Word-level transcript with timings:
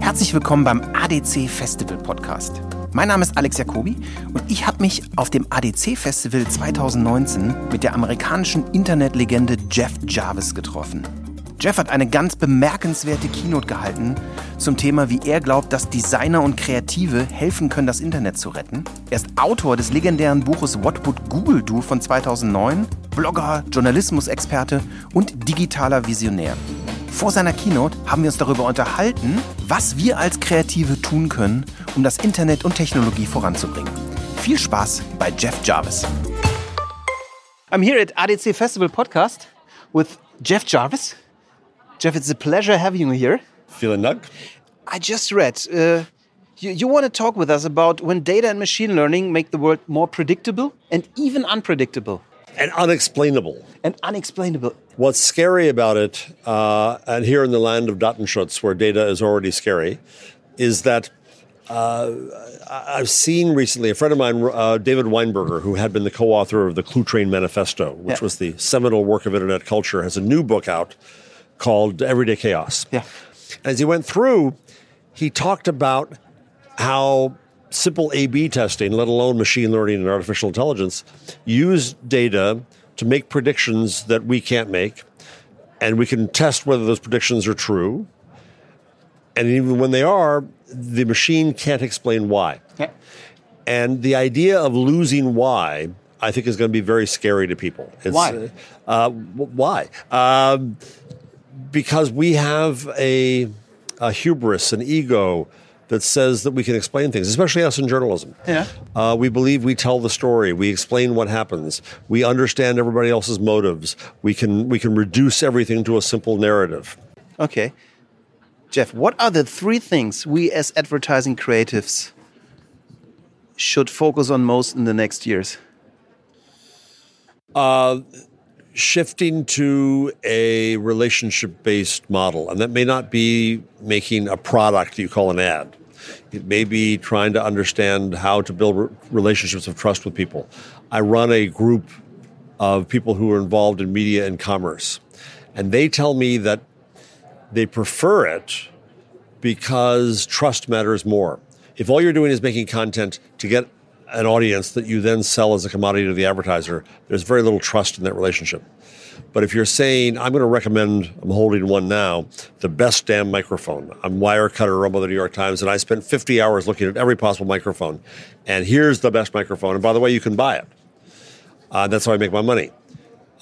Herzlich 0.00 0.32
willkommen 0.32 0.64
beim 0.64 0.80
ADC 0.94 1.48
Festival 1.48 1.98
Podcast. 1.98 2.62
Mein 2.92 3.08
Name 3.08 3.22
ist 3.22 3.36
Alex 3.36 3.58
Jacobi 3.58 3.96
und 4.32 4.42
ich 4.48 4.66
habe 4.66 4.82
mich 4.82 5.02
auf 5.16 5.28
dem 5.28 5.46
ADC 5.50 5.98
Festival 5.98 6.46
2019 6.46 7.54
mit 7.70 7.82
der 7.82 7.94
amerikanischen 7.94 8.64
Internetlegende 8.72 9.58
Jeff 9.70 9.92
Jarvis 10.08 10.54
getroffen. 10.54 11.02
Jeff 11.58 11.78
hat 11.78 11.88
eine 11.88 12.06
ganz 12.06 12.36
bemerkenswerte 12.36 13.28
Keynote 13.28 13.66
gehalten 13.66 14.14
zum 14.58 14.76
Thema, 14.76 15.08
wie 15.08 15.20
er 15.24 15.40
glaubt, 15.40 15.72
dass 15.72 15.88
Designer 15.88 16.42
und 16.42 16.56
Kreative 16.56 17.24
helfen 17.24 17.70
können, 17.70 17.86
das 17.86 18.00
Internet 18.00 18.36
zu 18.38 18.50
retten. 18.50 18.84
Er 19.08 19.16
ist 19.16 19.26
Autor 19.36 19.76
des 19.76 19.90
legendären 19.90 20.40
Buches 20.40 20.82
What 20.82 21.06
Would 21.06 21.30
Google 21.30 21.62
Do 21.62 21.80
von 21.80 22.00
2009, 22.00 22.86
Blogger, 23.14 23.64
Journalismusexperte 23.70 24.82
und 25.14 25.48
digitaler 25.48 26.06
Visionär. 26.06 26.54
Vor 27.10 27.30
seiner 27.30 27.54
Keynote 27.54 27.96
haben 28.06 28.22
wir 28.22 28.28
uns 28.28 28.36
darüber 28.36 28.66
unterhalten, 28.66 29.38
was 29.66 29.96
wir 29.96 30.18
als 30.18 30.38
Kreative 30.40 31.00
tun 31.00 31.30
können, 31.30 31.64
um 31.94 32.02
das 32.02 32.18
Internet 32.18 32.66
und 32.66 32.74
Technologie 32.74 33.24
voranzubringen. 33.24 33.92
Viel 34.36 34.58
Spaß 34.58 35.02
bei 35.18 35.32
Jeff 35.38 35.54
Jarvis. 35.64 36.06
I'm 37.70 37.82
here 37.82 37.98
at 38.00 38.16
ADC 38.16 38.54
Festival 38.54 38.90
Podcast 38.90 39.48
with 39.94 40.18
Jeff 40.44 40.64
Jarvis. 40.66 41.16
Jeff, 41.98 42.16
it's 42.16 42.30
a 42.30 42.34
pleasure 42.34 42.76
having 42.78 43.00
you 43.00 43.10
here. 43.10 43.40
Vielen 43.68 44.02
Dank. 44.02 44.22
I 44.86 44.98
just 44.98 45.32
read 45.32 45.60
uh, 45.72 46.04
you, 46.58 46.70
you 46.70 46.86
want 46.88 47.04
to 47.04 47.10
talk 47.10 47.36
with 47.36 47.50
us 47.50 47.64
about 47.64 48.00
when 48.00 48.20
data 48.20 48.48
and 48.48 48.58
machine 48.58 48.94
learning 48.94 49.32
make 49.32 49.50
the 49.50 49.58
world 49.58 49.78
more 49.88 50.06
predictable 50.08 50.72
and 50.90 51.06
even 51.16 51.44
unpredictable 51.44 52.22
And 52.58 52.70
unexplainable. 52.72 53.64
and 53.84 53.94
unexplainable. 54.02 54.74
What's 54.96 55.18
scary 55.18 55.68
about 55.68 55.96
it, 55.96 56.26
uh, 56.46 56.98
and 57.06 57.24
here 57.26 57.44
in 57.44 57.50
the 57.50 57.58
land 57.58 57.88
of 57.90 57.98
Datenschutz, 57.98 58.62
where 58.62 58.74
data 58.74 59.06
is 59.08 59.20
already 59.20 59.50
scary, 59.50 59.98
is 60.56 60.82
that 60.82 61.10
uh, 61.68 62.12
I've 62.70 63.10
seen 63.10 63.52
recently 63.54 63.90
a 63.90 63.94
friend 63.94 64.12
of 64.12 64.18
mine, 64.18 64.42
uh, 64.52 64.78
David 64.78 65.06
Weinberger, 65.06 65.60
who 65.62 65.74
had 65.74 65.92
been 65.92 66.04
the 66.04 66.10
co-author 66.10 66.66
of 66.66 66.76
the 66.76 66.82
Cluetrain 66.82 67.28
Manifesto, 67.28 67.92
which 67.94 68.20
Yeah. 68.20 68.24
was 68.24 68.36
the 68.36 68.54
seminal 68.56 69.04
work 69.04 69.26
of 69.26 69.34
internet 69.34 69.66
culture, 69.66 70.02
has 70.02 70.16
a 70.16 70.20
new 70.22 70.42
book 70.42 70.66
out 70.68 70.94
called 71.58 72.02
Everyday 72.02 72.36
Chaos. 72.36 72.86
Yeah. 72.90 73.04
As 73.64 73.78
he 73.78 73.84
went 73.84 74.04
through, 74.04 74.56
he 75.12 75.30
talked 75.30 75.68
about 75.68 76.12
how 76.78 77.36
simple 77.70 78.10
A 78.14 78.26
B 78.26 78.48
testing, 78.48 78.92
let 78.92 79.08
alone 79.08 79.38
machine 79.38 79.72
learning 79.72 80.00
and 80.00 80.08
artificial 80.08 80.48
intelligence, 80.48 81.04
use 81.44 81.94
data 82.06 82.62
to 82.96 83.04
make 83.04 83.28
predictions 83.28 84.04
that 84.04 84.24
we 84.24 84.40
can't 84.40 84.70
make. 84.70 85.02
And 85.80 85.98
we 85.98 86.06
can 86.06 86.28
test 86.28 86.66
whether 86.66 86.84
those 86.84 87.00
predictions 87.00 87.46
are 87.46 87.54
true. 87.54 88.06
And 89.36 89.48
even 89.48 89.78
when 89.78 89.90
they 89.90 90.02
are, 90.02 90.44
the 90.72 91.04
machine 91.04 91.52
can't 91.52 91.82
explain 91.82 92.30
why. 92.30 92.60
Yeah. 92.78 92.90
And 93.66 94.02
the 94.02 94.14
idea 94.14 94.58
of 94.58 94.74
losing 94.74 95.34
why, 95.34 95.88
I 96.20 96.30
think, 96.30 96.46
is 96.46 96.56
going 96.56 96.70
to 96.70 96.72
be 96.72 96.80
very 96.80 97.06
scary 97.06 97.46
to 97.48 97.56
people. 97.56 97.92
It's, 98.04 98.14
Why? 98.14 98.50
Uh, 98.86 99.10
w- 99.10 99.50
why? 99.52 99.88
Um, 100.10 100.78
because 101.70 102.10
we 102.10 102.34
have 102.34 102.88
a, 102.98 103.50
a 104.00 104.12
hubris, 104.12 104.72
an 104.72 104.82
ego 104.82 105.48
that 105.88 106.02
says 106.02 106.42
that 106.42 106.50
we 106.50 106.64
can 106.64 106.74
explain 106.74 107.12
things, 107.12 107.28
especially 107.28 107.62
us 107.62 107.78
in 107.78 107.86
journalism. 107.86 108.34
Yeah. 108.46 108.66
Uh, 108.94 109.16
we 109.18 109.28
believe 109.28 109.64
we 109.64 109.74
tell 109.74 110.00
the 110.00 110.10
story. 110.10 110.52
We 110.52 110.68
explain 110.68 111.14
what 111.14 111.28
happens. 111.28 111.80
We 112.08 112.24
understand 112.24 112.78
everybody 112.78 113.08
else's 113.10 113.38
motives. 113.38 113.96
We 114.22 114.34
can 114.34 114.68
we 114.68 114.78
can 114.78 114.94
reduce 114.94 115.42
everything 115.42 115.84
to 115.84 115.96
a 115.96 116.02
simple 116.02 116.36
narrative. 116.38 116.96
Okay. 117.38 117.72
Jeff, 118.70 118.92
what 118.92 119.18
are 119.20 119.30
the 119.30 119.44
three 119.44 119.78
things 119.78 120.26
we 120.26 120.50
as 120.50 120.72
advertising 120.76 121.36
creatives 121.36 122.10
should 123.56 123.88
focus 123.88 124.28
on 124.28 124.44
most 124.44 124.74
in 124.74 124.84
the 124.84 124.94
next 124.94 125.24
years? 125.24 125.56
Shifting 128.76 129.42
to 129.46 130.12
a 130.22 130.76
relationship 130.76 131.62
based 131.62 132.08
model. 132.10 132.50
And 132.50 132.60
that 132.60 132.68
may 132.68 132.84
not 132.84 133.10
be 133.10 133.62
making 133.80 134.28
a 134.28 134.36
product 134.36 134.98
you 134.98 135.08
call 135.08 135.30
an 135.30 135.38
ad, 135.38 135.74
it 136.30 136.44
may 136.44 136.64
be 136.64 136.98
trying 136.98 137.32
to 137.32 137.42
understand 137.42 138.14
how 138.14 138.42
to 138.42 138.52
build 138.52 138.76
re- 138.76 138.88
relationships 139.10 139.66
of 139.66 139.76
trust 139.76 140.04
with 140.04 140.14
people. 140.14 140.46
I 140.92 141.00
run 141.00 141.32
a 141.32 141.46
group 141.46 141.88
of 142.60 142.86
people 142.86 143.14
who 143.14 143.32
are 143.32 143.38
involved 143.38 143.80
in 143.80 143.94
media 143.94 144.26
and 144.26 144.38
commerce, 144.38 145.00
and 145.54 145.72
they 145.72 145.88
tell 145.88 146.12
me 146.12 146.36
that 146.38 146.60
they 147.50 147.64
prefer 147.64 148.26
it 148.26 148.68
because 149.40 150.26
trust 150.26 150.68
matters 150.68 151.06
more. 151.06 151.40
If 151.76 151.88
all 151.88 152.02
you're 152.02 152.12
doing 152.12 152.30
is 152.30 152.42
making 152.42 152.66
content 152.66 153.20
to 153.38 153.48
get 153.48 153.68
an 154.12 154.26
audience 154.26 154.72
that 154.72 154.86
you 154.86 155.00
then 155.00 155.22
sell 155.22 155.54
as 155.54 155.64
a 155.64 155.70
commodity 155.70 156.06
to 156.06 156.14
the 156.14 156.26
advertiser, 156.26 156.84
there's 157.08 157.22
very 157.22 157.42
little 157.42 157.60
trust 157.60 157.98
in 157.98 158.04
that 158.04 158.14
relationship. 158.14 158.62
But 159.32 159.44
if 159.44 159.54
you're 159.54 159.64
saying, 159.64 160.18
I'm 160.18 160.32
going 160.32 160.40
to 160.40 160.46
recommend, 160.46 161.12
I'm 161.22 161.30
holding 161.30 161.66
one 161.66 161.88
now, 161.88 162.26
the 162.60 162.68
best 162.68 163.06
damn 163.06 163.30
microphone. 163.30 163.96
I'm 164.02 164.18
Wirecutter, 164.18 164.86
I'm 164.86 164.94
of 164.94 165.02
the 165.02 165.08
New 165.08 165.14
York 165.14 165.32
Times, 165.32 165.62
and 165.62 165.70
I 165.70 165.76
spent 165.76 166.04
50 166.04 166.40
hours 166.40 166.66
looking 166.66 166.88
at 166.88 166.96
every 166.96 167.16
possible 167.16 167.46
microphone. 167.46 168.00
And 168.46 168.64
here's 168.66 169.00
the 169.00 169.10
best 169.10 169.34
microphone. 169.34 169.74
And 169.74 169.82
by 169.82 169.92
the 169.92 170.00
way, 170.00 170.10
you 170.10 170.20
can 170.20 170.36
buy 170.36 170.56
it. 170.56 170.68
Uh, 171.70 171.88
that's 171.88 172.06
how 172.06 172.12
I 172.12 172.16
make 172.16 172.32
my 172.32 172.42
money. 172.42 172.70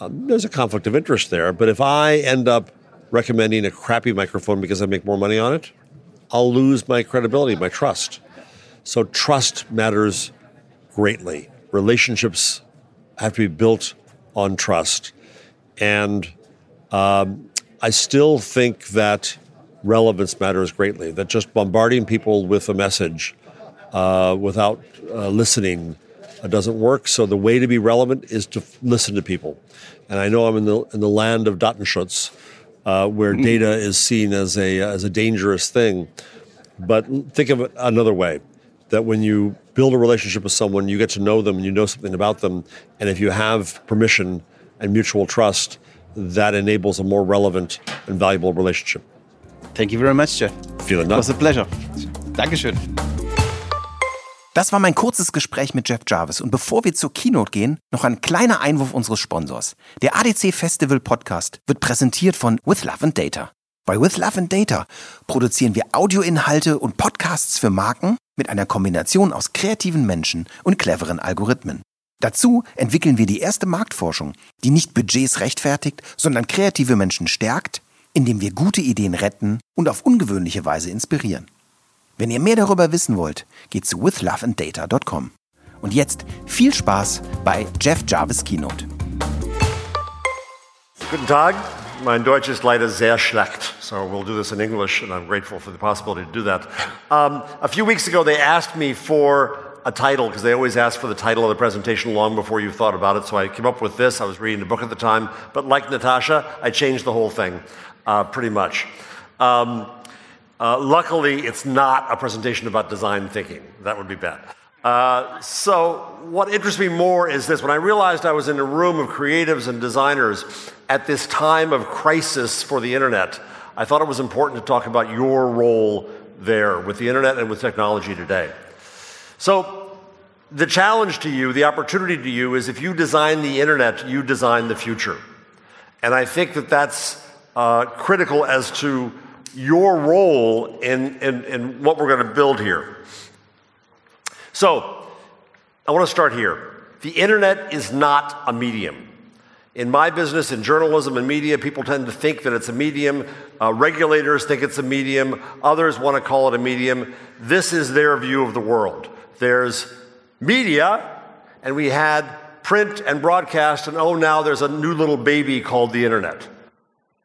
Um, 0.01 0.27
there's 0.27 0.45
a 0.45 0.49
conflict 0.49 0.87
of 0.87 0.97
interest 0.97 1.31
there. 1.31 1.53
But 1.53 1.69
if 1.69 1.81
I 1.81 2.17
end 2.19 2.49
up 2.49 2.71
recommending 3.11 3.65
a 3.65 3.71
crappy 3.71 4.13
microphone 4.13 4.61
because 4.61 4.83
I 4.83 4.87
make 4.87 5.05
more 5.05 5.19
money 5.19 5.39
on 5.39 5.55
it, 5.55 5.71
I'll 6.31 6.53
lose 6.53 6.89
my 6.89 7.03
credibility, 7.03 7.55
my 7.55 7.69
trust. 7.69 8.21
So 8.83 9.05
trust 9.05 9.71
matters 9.71 10.33
greatly. 10.95 11.51
Relationships 11.73 12.63
have 13.19 13.33
to 13.35 13.49
be 13.49 13.55
built 13.55 13.95
on 14.35 14.57
trust. 14.57 15.13
And 15.79 16.33
um, 16.91 17.51
I 17.83 17.91
still 17.91 18.39
think 18.39 18.89
that 18.89 19.37
relevance 19.83 20.39
matters 20.41 20.73
greatly, 20.73 21.11
that 21.13 21.29
just 21.29 21.53
bombarding 21.53 22.07
people 22.07 22.47
with 22.47 22.69
a 22.69 22.75
message 22.75 23.35
uh, 23.93 24.37
without 24.39 24.83
uh, 25.11 25.29
listening 25.29 25.97
uh, 26.43 26.49
doesn't 26.49 26.79
work. 26.79 27.07
So 27.09 27.27
the 27.27 27.37
way 27.37 27.59
to 27.59 27.67
be 27.67 27.79
relevant 27.79 28.31
is 28.31 28.47
to 28.47 28.61
f- 28.61 28.79
listen 28.83 29.15
to 29.17 29.23
people. 29.23 29.61
And 30.09 30.19
I 30.19 30.29
know 30.29 30.47
I'm 30.47 30.57
in 30.57 30.65
the, 30.65 30.83
in 30.95 31.01
the 31.01 31.09
land 31.09 31.49
of 31.49 31.59
Datenschutz, 31.59 32.31
uh, 32.87 33.09
where 33.09 33.33
data 33.33 33.73
is 33.73 33.97
seen 33.97 34.33
as 34.33 34.59
a, 34.59 34.81
as 34.81 35.05
a 35.05 35.11
dangerous 35.11 35.71
thing. 35.71 36.09
But 36.79 37.07
think 37.33 37.51
of 37.51 37.61
it 37.61 37.73
another 37.77 38.13
way 38.13 38.41
that 38.91 39.05
when 39.05 39.23
you 39.23 39.57
build 39.75 39.93
a 39.93 39.99
relationship 39.99 40.43
with 40.45 40.53
someone, 40.53 40.89
you 40.89 40.99
get 40.99 41.11
to 41.11 41.21
know 41.21 41.43
them 41.43 41.57
and 41.57 41.65
you 41.65 41.73
know 41.73 41.87
something 41.87 42.15
about 42.15 42.39
them. 42.41 42.65
And 43.01 43.09
if 43.11 43.19
you 43.21 43.31
have 43.31 43.81
permission 43.87 44.43
and 44.81 44.93
mutual 44.93 45.27
trust, 45.27 45.79
that 46.17 46.55
enables 46.55 47.01
a 47.01 47.05
more 47.05 47.25
relevant 47.25 47.81
and 48.07 48.19
valuable 48.19 48.53
relationship. 48.53 49.03
Thank 49.75 49.91
you 49.93 49.99
very 49.99 50.15
much, 50.15 50.39
Jeff. 50.39 50.53
Vielen 50.87 51.07
It 51.07 51.09
Dank. 51.11 51.19
was 51.19 51.31
a 51.31 51.35
pleasure. 51.35 51.67
Dankeschön. 52.37 52.77
Das 54.55 54.71
war 54.73 54.79
mein 54.79 54.95
kurzes 54.95 55.33
Gespräch 55.33 55.75
mit 55.75 55.89
Jeff 55.89 56.03
Jarvis. 56.07 56.41
Und 56.41 56.51
bevor 56.53 56.85
wir 56.85 56.95
zur 56.95 57.13
Keynote 57.13 57.51
gehen, 57.51 57.79
noch 57.93 58.05
ein 58.05 58.21
kleiner 58.21 58.61
Einwurf 58.61 58.95
unseres 58.95 59.19
Sponsors. 59.19 59.75
Der 60.01 60.15
ADC 60.17 60.55
Festival 60.55 61.01
Podcast 61.01 61.59
wird 61.67 61.81
präsentiert 61.81 62.37
von 62.37 62.61
With 62.65 62.85
Love 62.85 62.99
and 63.01 63.19
Data. 63.19 63.51
Bei 63.85 64.01
With 64.01 64.17
Love 64.17 64.39
and 64.39 64.53
Data 64.53 64.87
produzieren 65.27 65.75
wir 65.75 65.83
Audioinhalte 65.93 66.79
und 66.79 66.97
Podcasts 66.97 67.59
für 67.59 67.71
Marken 67.71 68.17
mit 68.37 68.49
einer 68.49 68.67
Kombination 68.67 69.33
aus 69.33 69.53
kreativen 69.53 70.07
Menschen 70.07 70.47
und 70.63 70.79
cleveren 70.79 71.21
Algorithmen. 71.21 71.83
Dazu 72.21 72.65
entwickeln 72.77 73.19
wir 73.19 73.27
die 73.27 73.41
erste 73.41 73.67
Marktforschung, 73.67 74.33
die 74.63 74.71
nicht 74.71 74.95
Budgets 74.95 75.41
rechtfertigt, 75.41 76.03
sondern 76.17 76.47
kreative 76.47 76.97
Menschen 76.97 77.29
stärkt, 77.29 77.83
indem 78.15 78.41
wir 78.41 78.53
gute 78.53 78.81
Ideen 78.81 79.15
retten 79.15 79.61
und 79.77 79.89
auf 79.89 80.03
ungewöhnliche 80.03 80.65
Weise 80.65 80.91
inspirieren. 80.91 81.51
Wenn 82.17 82.31
ihr 82.31 82.41
mehr 82.41 82.57
darüber 82.57 82.93
wissen 82.93 83.17
wollt, 83.17 83.47
geht 83.71 83.85
zu 83.85 84.03
withloveanddata.com. 84.03 85.33
Und 85.83 85.93
jetzt 85.93 86.25
viel 86.47 86.73
Spaß 86.73 87.23
bei 87.45 87.67
Jeff 87.81 88.05
Jarvis 88.07 88.45
Keynote. 88.45 88.87
Guten 91.11 91.27
Tag. 91.27 91.57
Mein 92.05 92.25
Deutsch 92.25 92.49
ist 92.49 92.63
leider 92.63 92.89
sehr 92.89 93.19
schlecht, 93.19 93.74
so 93.85 94.07
we'll 94.07 94.23
do 94.23 94.35
this 94.35 94.51
in 94.51 94.63
English, 94.63 95.03
and 95.03 95.13
I'm 95.13 95.27
grateful 95.27 95.61
for 95.61 95.71
the 95.71 95.77
possibility 95.77 96.25
to 96.25 96.33
do 96.33 96.43
that. 96.45 96.67
Um, 97.11 97.43
a 97.61 97.69
few 97.69 97.85
weeks 97.85 98.09
ago, 98.09 98.25
they 98.25 98.39
asked 98.39 98.77
me 98.77 98.95
for 98.95 99.79
a 99.85 99.93
title, 99.93 100.29
because 100.29 100.43
they 100.43 100.53
always 100.53 100.79
ask 100.79 100.99
for 100.99 101.07
the 101.07 101.15
title 101.15 101.45
of 101.45 101.51
the 101.51 101.55
presentation 101.55 102.15
long 102.15 102.35
before 102.35 102.61
you've 102.61 102.77
thought 102.77 102.95
about 102.95 103.17
it, 103.17 103.27
so 103.27 103.37
I 103.37 103.47
came 103.47 103.67
up 103.67 103.83
with 103.83 103.99
this. 103.99 104.23
I 104.23 104.25
was 104.25 104.41
reading 104.41 104.63
a 104.63 104.65
book 104.65 104.83
at 104.83 104.89
the 104.89 104.97
time, 104.97 105.29
but 105.53 105.67
like 105.67 105.91
Natasha, 105.91 106.57
I 106.63 106.71
changed 106.71 107.05
the 107.05 107.13
whole 107.13 107.29
thing, 107.29 107.63
uh, 108.07 108.25
pretty 108.25 108.49
much. 108.49 108.87
Um, 109.39 109.91
uh, 110.59 110.81
luckily, 110.81 111.41
it's 111.41 111.67
not 111.67 112.11
a 112.11 112.17
presentation 112.17 112.67
about 112.67 112.89
design 112.89 113.29
thinking. 113.29 113.63
That 113.83 113.99
would 113.99 114.09
be 114.09 114.15
bad. 114.15 114.41
Uh, 114.83 115.39
so, 115.43 116.19
what 116.23 116.49
interests 116.49 116.81
me 116.81 116.89
more 116.89 117.29
is 117.29 117.47
this 117.47 117.61
when 117.61 117.71
I 117.71 117.77
realized 117.77 118.25
I 118.25 118.33
was 118.33 118.49
in 118.49 118.59
a 118.59 118.65
room 118.65 118.99
of 118.99 119.09
creatives 119.09 119.69
and 119.69 119.79
designers 119.79 120.73
at 120.89 121.07
this 121.07 121.27
time 121.27 121.75
of 121.75 121.85
crisis 121.87 122.63
for 122.63 122.81
the 122.81 122.95
internet, 122.95 123.39
I 123.77 123.85
thought 123.85 124.03
it 124.03 124.09
was 124.09 124.21
important 124.21 124.61
to 124.61 124.67
talk 124.67 124.87
about 124.87 125.11
your 125.11 125.49
role 125.49 126.09
there 126.39 126.79
with 126.79 126.99
the 126.99 127.09
internet 127.09 127.39
and 127.39 127.51
with 127.51 127.61
technology 127.61 128.15
today. 128.15 128.53
So, 129.39 129.99
the 130.53 130.67
challenge 130.67 131.21
to 131.21 131.31
you, 131.31 131.53
the 131.53 131.65
opportunity 131.65 132.17
to 132.17 132.31
you, 132.31 132.55
is 132.55 132.69
if 132.69 132.81
you 132.81 132.95
design 132.95 133.43
the 133.43 133.61
internet, 133.61 134.07
you 134.07 134.23
design 134.23 134.69
the 134.69 134.77
future. 134.77 135.17
And 136.03 136.15
I 136.15 136.25
think 136.25 136.55
that 136.55 136.69
that's 136.69 137.27
uh, 137.57 137.87
critical 137.87 138.45
as 138.45 138.71
to 138.81 139.11
your 139.57 139.97
role 139.99 140.79
in, 140.81 141.17
in, 141.21 141.45
in 141.45 141.83
what 141.83 141.99
we're 141.99 142.15
going 142.15 142.27
to 142.27 142.35
build 142.35 142.61
here. 142.61 142.99
So, 144.53 145.07
I 145.87 145.93
want 145.93 146.05
to 146.05 146.11
start 146.11 146.33
here. 146.33 146.87
The 147.01 147.11
internet 147.11 147.75
is 147.75 147.93
not 147.93 148.45
a 148.47 148.53
medium. 148.53 149.09
In 149.75 149.91
my 149.91 150.11
business, 150.11 150.53
in 150.53 150.63
journalism 150.63 151.17
and 151.17 151.27
media, 151.27 151.59
people 151.59 151.83
tend 151.83 152.07
to 152.07 152.13
think 152.13 152.43
that 152.45 152.53
it's 152.53 152.69
a 152.69 152.73
medium. 152.73 153.27
Uh, 153.61 153.73
regulators 153.73 154.45
think 154.45 154.63
it's 154.63 154.79
a 154.79 154.83
medium. 154.83 155.43
Others 155.65 155.99
want 155.99 156.17
to 156.17 156.21
call 156.21 156.47
it 156.49 156.55
a 156.55 156.59
medium. 156.59 157.15
This 157.41 157.73
is 157.73 157.93
their 157.93 158.17
view 158.17 158.45
of 158.45 158.55
the 158.55 158.61
world. 158.61 159.09
There's 159.41 159.93
media, 160.39 161.21
and 161.63 161.75
we 161.75 161.89
had 161.91 162.25
print 162.63 163.01
and 163.01 163.21
broadcast, 163.21 163.89
and 163.89 163.97
oh, 163.97 164.15
now 164.15 164.43
there's 164.43 164.63
a 164.63 164.69
new 164.69 164.95
little 164.95 165.17
baby 165.17 165.61
called 165.61 165.93
the 165.93 166.05
internet. 166.05 166.47